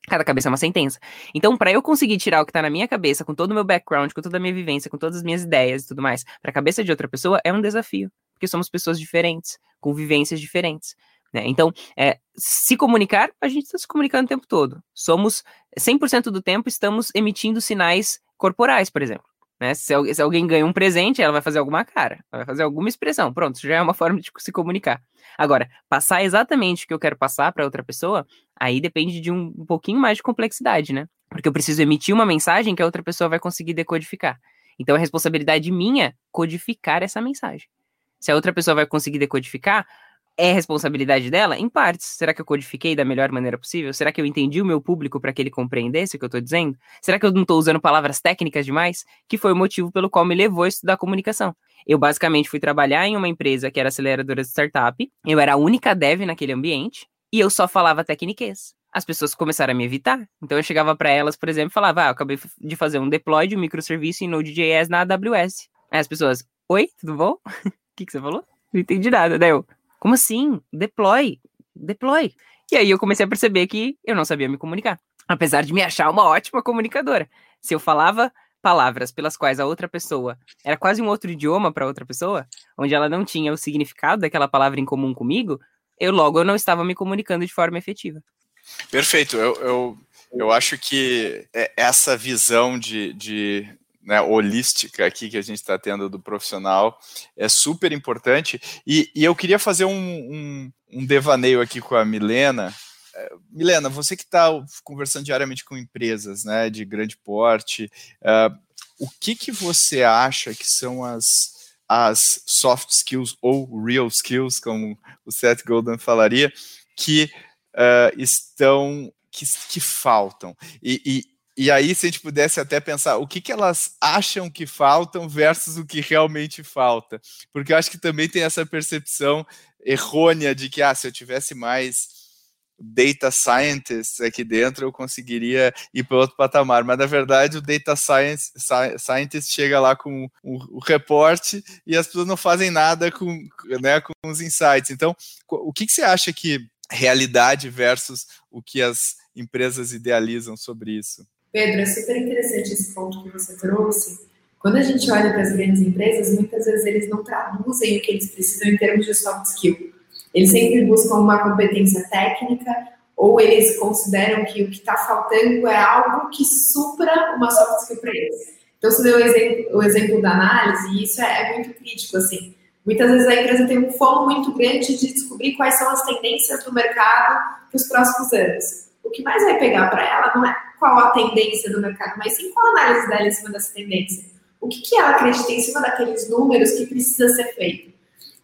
[0.09, 0.99] Cada cabeça é uma sentença.
[1.33, 3.63] Então, para eu conseguir tirar o que tá na minha cabeça, com todo o meu
[3.63, 6.51] background, com toda a minha vivência, com todas as minhas ideias e tudo mais, para
[6.51, 10.95] a cabeça de outra pessoa, é um desafio porque somos pessoas diferentes, com vivências diferentes.
[11.33, 11.43] Né?
[11.47, 14.81] Então, é, se comunicar, a gente está se comunicando o tempo todo.
[14.93, 15.43] Somos,
[15.77, 19.25] 100% do tempo, estamos emitindo sinais corporais, por exemplo.
[19.59, 19.73] Né?
[19.73, 23.33] Se, se, alguém ganha um presente, ela vai fazer alguma cara, vai fazer alguma expressão.
[23.33, 25.01] Pronto, isso já é uma forma de se comunicar.
[25.37, 28.25] Agora, passar exatamente o que eu quero passar para outra pessoa,
[28.55, 31.07] aí depende de um, um pouquinho mais de complexidade, né?
[31.29, 34.39] Porque eu preciso emitir uma mensagem que a outra pessoa vai conseguir decodificar.
[34.79, 37.67] Então, é responsabilidade minha codificar essa mensagem.
[38.19, 39.87] Se a outra pessoa vai conseguir decodificar,
[40.37, 41.57] é responsabilidade dela?
[41.57, 42.05] Em partes.
[42.05, 43.91] Será que eu codifiquei da melhor maneira possível?
[43.91, 46.39] Será que eu entendi o meu público para que ele compreendesse o que eu estou
[46.39, 46.77] dizendo?
[47.01, 49.03] Será que eu não estou usando palavras técnicas demais?
[49.27, 51.55] Que foi o motivo pelo qual me levou a estudar comunicação.
[51.87, 55.11] Eu basicamente fui trabalhar em uma empresa que era aceleradora de startup.
[55.25, 58.75] Eu era a única dev naquele ambiente e eu só falava tecniquez.
[58.93, 60.27] As pessoas começaram a me evitar.
[60.41, 63.09] Então eu chegava para elas, por exemplo, e falava: Ah, eu acabei de fazer um
[63.09, 65.67] deploy de um microserviço em Node.js na AWS.
[65.91, 67.37] Aí as pessoas: Oi, tudo bom?
[67.97, 68.45] que, que você falou?
[68.71, 69.39] Não entendi nada.
[69.39, 69.65] Daí eu,
[69.99, 70.61] como assim?
[70.71, 71.39] Deploy,
[71.75, 72.33] deploy.
[72.71, 75.81] E aí eu comecei a perceber que eu não sabia me comunicar, apesar de me
[75.81, 77.29] achar uma ótima comunicadora.
[77.59, 78.31] Se eu falava
[78.61, 82.93] palavras pelas quais a outra pessoa era quase um outro idioma para outra pessoa, onde
[82.93, 85.59] ela não tinha o significado daquela palavra em comum comigo,
[85.99, 88.21] eu logo eu não estava me comunicando de forma efetiva.
[88.91, 89.37] Perfeito.
[89.37, 89.97] Eu, eu,
[90.33, 93.67] eu acho que é, essa visão de, de
[94.07, 96.97] né, holística aqui que a gente está tendo do profissional
[97.35, 98.59] é super importante.
[98.87, 102.73] E, e eu queria fazer um, um, um, devaneio aqui com a Milena.
[103.13, 104.47] É, Milena, você que está
[104.81, 107.91] conversando diariamente com empresas né, de grande porte,
[108.21, 108.57] uh,
[108.97, 111.25] o que, que você acha que são as,
[111.85, 116.49] as soft skills ou real skills, como o Seth Golden falaria,
[116.95, 117.29] que
[117.75, 120.55] uh, estão que, que faltam?
[120.81, 121.25] E,
[121.57, 125.27] e, aí, se a gente pudesse até pensar o que, que elas acham que faltam
[125.27, 127.19] versus o que realmente falta.
[127.51, 129.43] Porque eu acho que também tem essa percepção
[129.83, 132.15] errônea de que, ah, se eu tivesse mais
[132.79, 136.83] data scientists aqui dentro, eu conseguiria ir para outro patamar.
[136.83, 138.51] Mas, na verdade, o data science,
[138.99, 143.47] scientist chega lá com o, o reporte e as pessoas não fazem nada com,
[143.81, 144.91] né, com os insights.
[144.91, 145.15] Então,
[145.49, 151.25] o que, que você acha que realidade versus o que as empresas idealizam sobre isso?
[151.51, 154.19] Pedro, é super interessante esse ponto que você trouxe.
[154.59, 158.11] Quando a gente olha para as grandes empresas, muitas vezes eles não traduzem o que
[158.11, 159.93] eles precisam em termos de soft skill.
[160.33, 162.71] Eles sempre buscam uma competência técnica
[163.15, 167.97] ou eles consideram que o que está faltando é algo que supra uma soft skill
[167.97, 168.57] para eles.
[168.77, 172.17] Então, você deu o exemplo, o exemplo da análise, e isso é, é muito crítico,
[172.17, 172.53] assim.
[172.85, 176.63] Muitas vezes a empresa tem um foco muito grande de descobrir quais são as tendências
[176.63, 178.86] do mercado para os próximos anos.
[179.07, 182.35] O que mais vai pegar para ela não é qual a tendência do mercado, mas
[182.35, 184.25] sim qual a análise dela em cima dessa tendência.
[184.59, 187.93] O que, que ela acredita em cima daqueles números que precisa ser feito.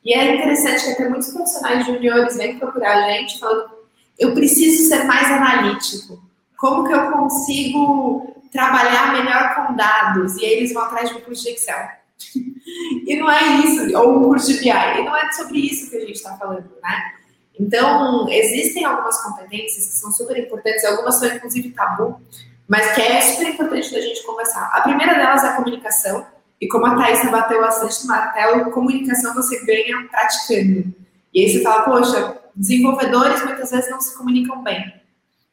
[0.05, 3.71] E é interessante que até muitos profissionais juniores vêm procurar a gente falando:
[4.17, 6.23] eu preciso ser mais analítico.
[6.57, 10.37] Como que eu consigo trabalhar melhor com dados?
[10.37, 11.89] E aí eles vão atrás de um curso de Excel.
[13.05, 14.69] e não é isso, ou um curso de BI.
[14.69, 17.13] E não é sobre isso que a gente está falando, né?
[17.59, 22.19] Então, existem algumas competências que são super importantes, algumas são inclusive tabu,
[22.67, 24.69] mas que é super importante da gente conversar.
[24.73, 26.25] A primeira delas é a comunicação.
[26.59, 30.93] E como a Thaisa bateu bastante no martelo, comunicação você ganha praticando.
[31.33, 34.93] E aí você fala, poxa, desenvolvedores muitas vezes não se comunicam bem.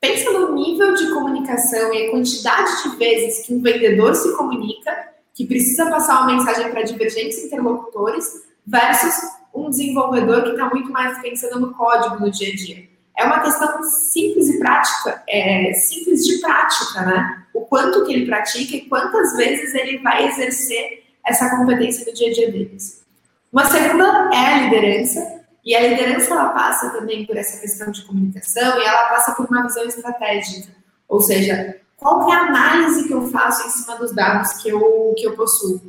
[0.00, 4.96] Pensa no nível de comunicação e a quantidade de vezes que um vendedor se comunica,
[5.34, 11.20] que precisa passar uma mensagem para divergentes interlocutores, versus um desenvolvedor que está muito mais
[11.20, 12.88] pensando no código no dia a dia.
[13.16, 17.44] É uma questão simples e prática, é, simples de prática, né?
[17.52, 22.30] O quanto que ele pratica e quantas vezes ele vai exercer essa competência do dia
[22.30, 23.04] a dia deles.
[23.52, 28.04] Uma segunda é a liderança, e a liderança ela passa também por essa questão de
[28.04, 30.72] comunicação e ela passa por uma visão estratégica,
[31.06, 35.14] ou seja, qual é a análise que eu faço em cima dos dados que eu,
[35.16, 35.80] que eu possuo.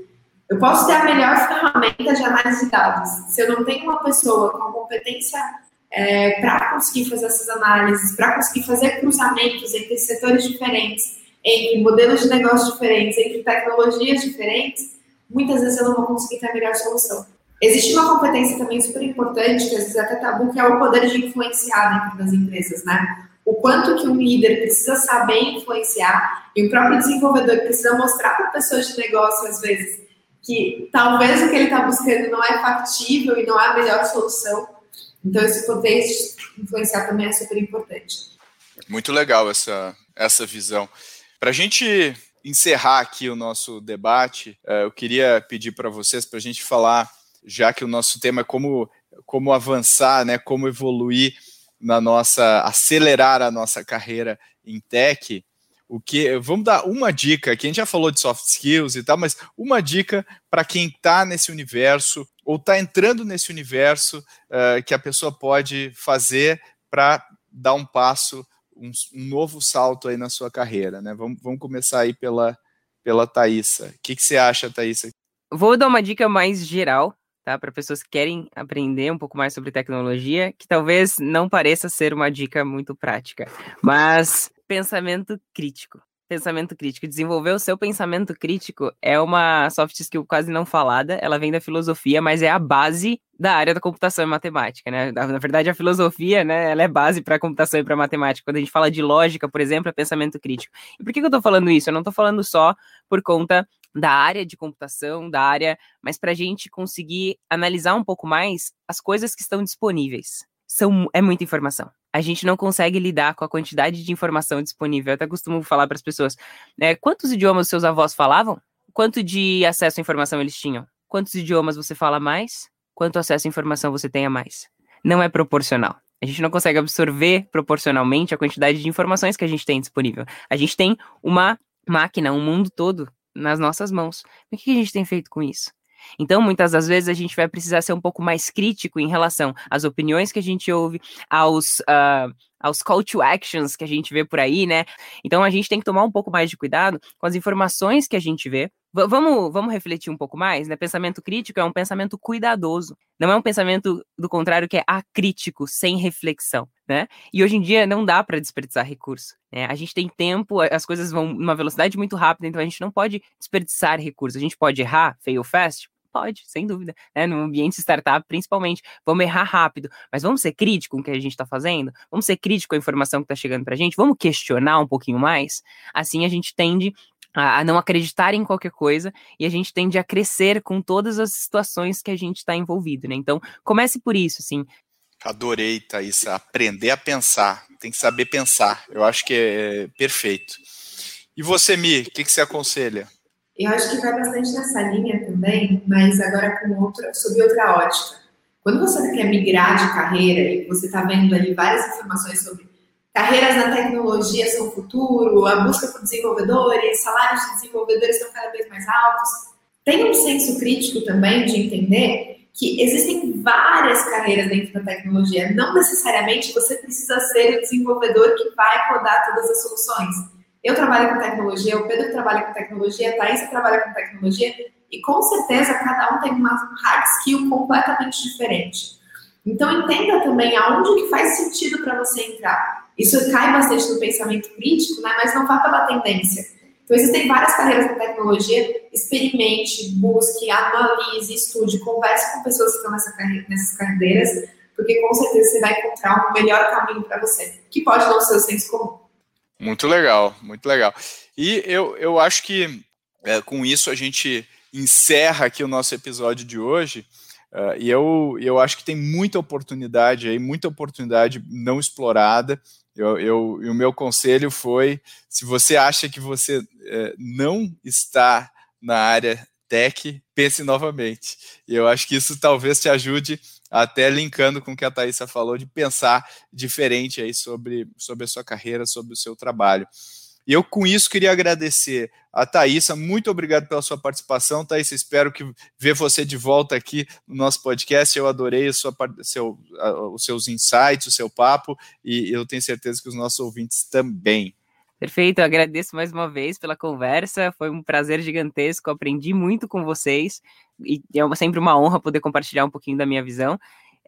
[0.52, 3.10] Eu posso ter a melhor ferramenta de análise de dados.
[3.30, 5.40] Se eu não tenho uma pessoa com a competência
[5.90, 12.24] é, para conseguir fazer essas análises, para conseguir fazer cruzamentos entre setores diferentes, entre modelos
[12.24, 14.98] de negócio diferentes, entre tecnologias diferentes,
[15.30, 17.26] muitas vezes eu não vou conseguir ter a melhor solução.
[17.62, 20.80] Existe uma competência também super importante, que às vezes é até tabu, que é o
[20.80, 23.30] poder de influenciar dentro das empresas, né?
[23.46, 28.48] O quanto que um líder precisa saber influenciar e o próprio desenvolvedor precisa mostrar para
[28.48, 30.11] pessoas de negócio, às vezes,
[30.44, 34.06] que talvez o que ele está buscando não é factível e não é a melhor
[34.06, 34.68] solução.
[35.24, 38.32] Então, esse poder de influenciar também é super importante.
[38.90, 40.90] Muito legal essa, essa visão.
[41.40, 46.38] Para a gente encerrar aqui o nosso debate, eh, eu queria pedir para vocês para
[46.38, 47.10] a gente falar,
[47.46, 48.90] já que o nosso tema é como,
[49.26, 51.36] como avançar, né, como evoluir
[51.80, 55.44] na nossa, acelerar a nossa carreira em tech.
[55.92, 59.04] O que vamos dar uma dica aqui, a gente já falou de soft skills e
[59.04, 64.82] tal, mas uma dica para quem está nesse universo ou está entrando nesse universo uh,
[64.86, 67.22] que a pessoa pode fazer para
[67.52, 71.14] dar um passo um, um, novo salto aí na sua carreira, né?
[71.14, 72.58] Vamos, vamos começar aí pela,
[73.04, 73.88] pela Thaisa.
[73.88, 75.12] O que, que você acha, Thaisa?
[75.52, 77.14] Vou dar uma dica mais geral,
[77.44, 77.58] tá?
[77.58, 82.14] Para pessoas que querem aprender um pouco mais sobre tecnologia, que talvez não pareça ser
[82.14, 83.48] uma dica muito prática,
[83.82, 87.06] mas pensamento crítico pensamento crítico.
[87.06, 91.60] Desenvolver o seu pensamento crítico é uma soft skill quase não falada, ela vem da
[91.60, 95.12] filosofia, mas é a base da área da computação e matemática, né?
[95.12, 98.46] Na verdade, a filosofia, né, ela é base para computação e para matemática.
[98.46, 100.74] Quando a gente fala de lógica, por exemplo, é pensamento crítico.
[100.98, 101.90] E por que, que eu estou falando isso?
[101.90, 102.74] Eu não estou falando só
[103.10, 108.04] por conta da área de computação, da área, mas para a gente conseguir analisar um
[108.04, 110.46] pouco mais as coisas que estão disponíveis.
[110.68, 115.12] São, é muita informação a gente não consegue lidar com a quantidade de informação disponível.
[115.12, 116.36] Eu até costumo falar para as pessoas:
[116.78, 118.60] né, quantos idiomas seus avós falavam?
[118.94, 120.86] Quanto de acesso à informação eles tinham?
[121.08, 122.70] Quantos idiomas você fala mais?
[122.94, 124.68] Quanto acesso à informação você tem a mais?
[125.04, 125.96] Não é proporcional.
[126.22, 130.26] A gente não consegue absorver proporcionalmente a quantidade de informações que a gente tem disponível.
[130.50, 134.24] A gente tem uma máquina, um mundo todo nas nossas mãos.
[134.52, 135.72] O que a gente tem feito com isso?
[136.20, 139.54] Então, muitas das vezes, a gente vai precisar ser um pouco mais crítico em relação
[139.70, 144.14] às opiniões que a gente ouve, aos, uh, aos call to actions que a gente
[144.14, 144.86] vê por aí, né?
[145.24, 148.16] Então, a gente tem que tomar um pouco mais de cuidado com as informações que
[148.16, 150.76] a gente vê, vamos, vamos refletir um pouco mais, né?
[150.76, 155.68] Pensamento crítico é um pensamento cuidadoso, não é um pensamento do contrário que é acrítico,
[155.68, 157.08] sem reflexão, né?
[157.34, 159.66] E hoje em dia não dá para desperdiçar recurso, né?
[159.66, 162.92] A gente tem tempo, as coisas vão numa velocidade muito rápida, então a gente não
[162.92, 164.38] pode desperdiçar recursos.
[164.38, 166.94] A gente pode errar, fail fast, Pode, sem dúvida.
[167.16, 167.26] Né?
[167.26, 168.82] No ambiente startup, principalmente.
[169.06, 171.92] Vamos errar rápido, mas vamos ser crítico com o que a gente está fazendo?
[172.10, 173.96] Vamos ser crítico com a informação que está chegando para a gente?
[173.96, 175.64] Vamos questionar um pouquinho mais?
[175.94, 176.94] Assim a gente tende
[177.34, 181.34] a, não acreditar em qualquer coisa e a gente tende a crescer com todas as
[181.34, 183.16] situações que a gente está envolvido, né?
[183.16, 184.66] Então, comece por isso, assim.
[185.24, 186.26] Adorei, Thaís.
[186.28, 187.66] Aprender a pensar.
[187.80, 188.86] Tem que saber pensar.
[188.90, 190.56] Eu acho que é perfeito.
[191.38, 193.08] E você, Mi, o que, que você aconselha?
[193.58, 198.20] Eu acho que vai bastante nessa linha também, mas agora com outra, sob outra ótica.
[198.64, 202.71] Quando você quer migrar de carreira e você está vendo ali várias informações sobre
[203.14, 208.52] Carreiras na tecnologia são o futuro, a busca por desenvolvedores, salários de desenvolvedores estão cada
[208.52, 209.30] vez mais altos.
[209.84, 215.52] Tem um senso crítico também de entender que existem várias carreiras dentro da tecnologia.
[215.54, 220.16] Não necessariamente você precisa ser o desenvolvedor que vai codar todas as soluções.
[220.64, 224.54] Eu trabalho com tecnologia, o Pedro trabalha com tecnologia, a Thaís trabalha com tecnologia,
[224.92, 229.00] e com certeza cada um tem uma hard skill completamente diferente.
[229.46, 232.91] Então entenda também aonde que faz sentido para você entrar.
[232.98, 235.12] Isso cai bastante no pensamento crítico, né?
[235.18, 236.46] mas não vá pela tendência.
[236.84, 242.92] Então existem várias carreiras na tecnologia, experimente, busque, analise, estude, converse com pessoas que estão
[242.92, 244.30] nessas carreiras,
[244.76, 248.36] porque com certeza você vai encontrar um melhor caminho para você, que pode não ser
[248.36, 249.00] o senso comum.
[249.60, 250.94] Muito legal, muito legal.
[251.38, 252.84] E eu, eu acho que
[253.24, 257.06] é, com isso a gente encerra aqui o nosso episódio de hoje.
[257.52, 262.62] Uh, e eu, eu acho que tem muita oportunidade aí, muita oportunidade não explorada.
[262.96, 266.66] Eu, eu, e o meu conselho foi: se você acha que você uh,
[267.18, 271.38] não está na área tech, pense novamente.
[271.66, 273.40] E eu acho que isso talvez te ajude,
[273.70, 278.28] até linkando com o que a Thaisa falou, de pensar diferente aí sobre, sobre a
[278.28, 279.88] sua carreira, sobre o seu trabalho.
[280.46, 282.96] E eu, com isso, queria agradecer a Thaisa.
[282.96, 284.96] Muito obrigado pela sua participação, Thaisa.
[284.96, 285.44] Espero que
[285.78, 288.18] ver você de volta aqui no nosso podcast.
[288.18, 289.58] Eu adorei sua, seu,
[290.14, 294.56] os seus insights, o seu papo, e eu tenho certeza que os nossos ouvintes também.
[295.00, 297.52] Perfeito, eu agradeço mais uma vez pela conversa.
[297.58, 300.42] Foi um prazer gigantesco, aprendi muito com vocês
[300.80, 303.60] e é sempre uma honra poder compartilhar um pouquinho da minha visão.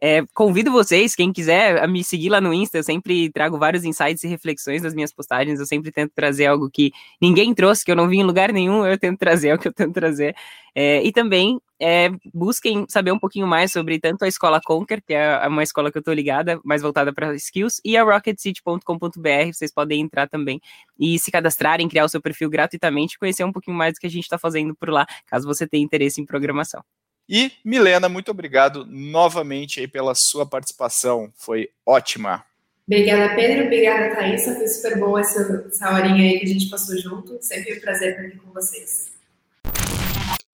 [0.06, 2.76] É, convido vocês, quem quiser, a me seguir lá no Insta.
[2.76, 5.58] Eu sempre trago vários insights e reflexões nas minhas postagens.
[5.58, 8.84] Eu sempre tento trazer algo que ninguém trouxe, que eu não vi em lugar nenhum.
[8.84, 10.36] Eu tento trazer é o que eu tento trazer.
[10.74, 15.14] É, e também é, busquem saber um pouquinho mais sobre tanto a escola Conquer, que
[15.14, 19.52] é uma escola que eu estou ligada, mais voltada para skills, e a rocketcity.com.br.
[19.54, 20.60] Vocês podem entrar também
[21.00, 24.10] e se cadastrarem, criar o seu perfil gratuitamente, conhecer um pouquinho mais do que a
[24.10, 26.84] gente está fazendo por lá, caso você tenha interesse em programação.
[27.28, 32.44] E Milena, muito obrigado novamente aí pela sua participação, foi ótima.
[32.86, 33.64] Obrigada, Pedro.
[33.64, 34.56] Obrigada, Thaisa.
[34.56, 37.38] Foi super boa essa, essa horinha aí que a gente passou junto.
[37.40, 39.10] Sempre um prazer estar aqui com vocês.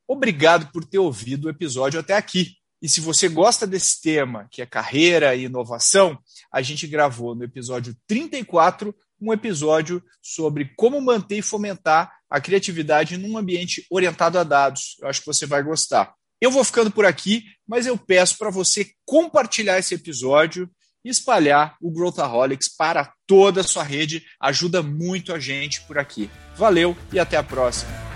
[0.06, 2.56] Obrigado por ter ouvido o episódio até aqui.
[2.80, 6.18] E se você gosta desse tema, que é carreira e inovação,
[6.52, 13.18] a gente gravou no episódio 34 um episódio sobre como manter e fomentar a criatividade
[13.18, 14.96] num ambiente orientado a dados.
[15.00, 16.14] Eu acho que você vai gostar.
[16.40, 20.68] Eu vou ficando por aqui, mas eu peço para você compartilhar esse episódio
[21.04, 24.24] e espalhar o Growthaholics para toda a sua rede.
[24.40, 26.30] Ajuda muito a gente por aqui.
[26.56, 28.09] Valeu e até a próxima.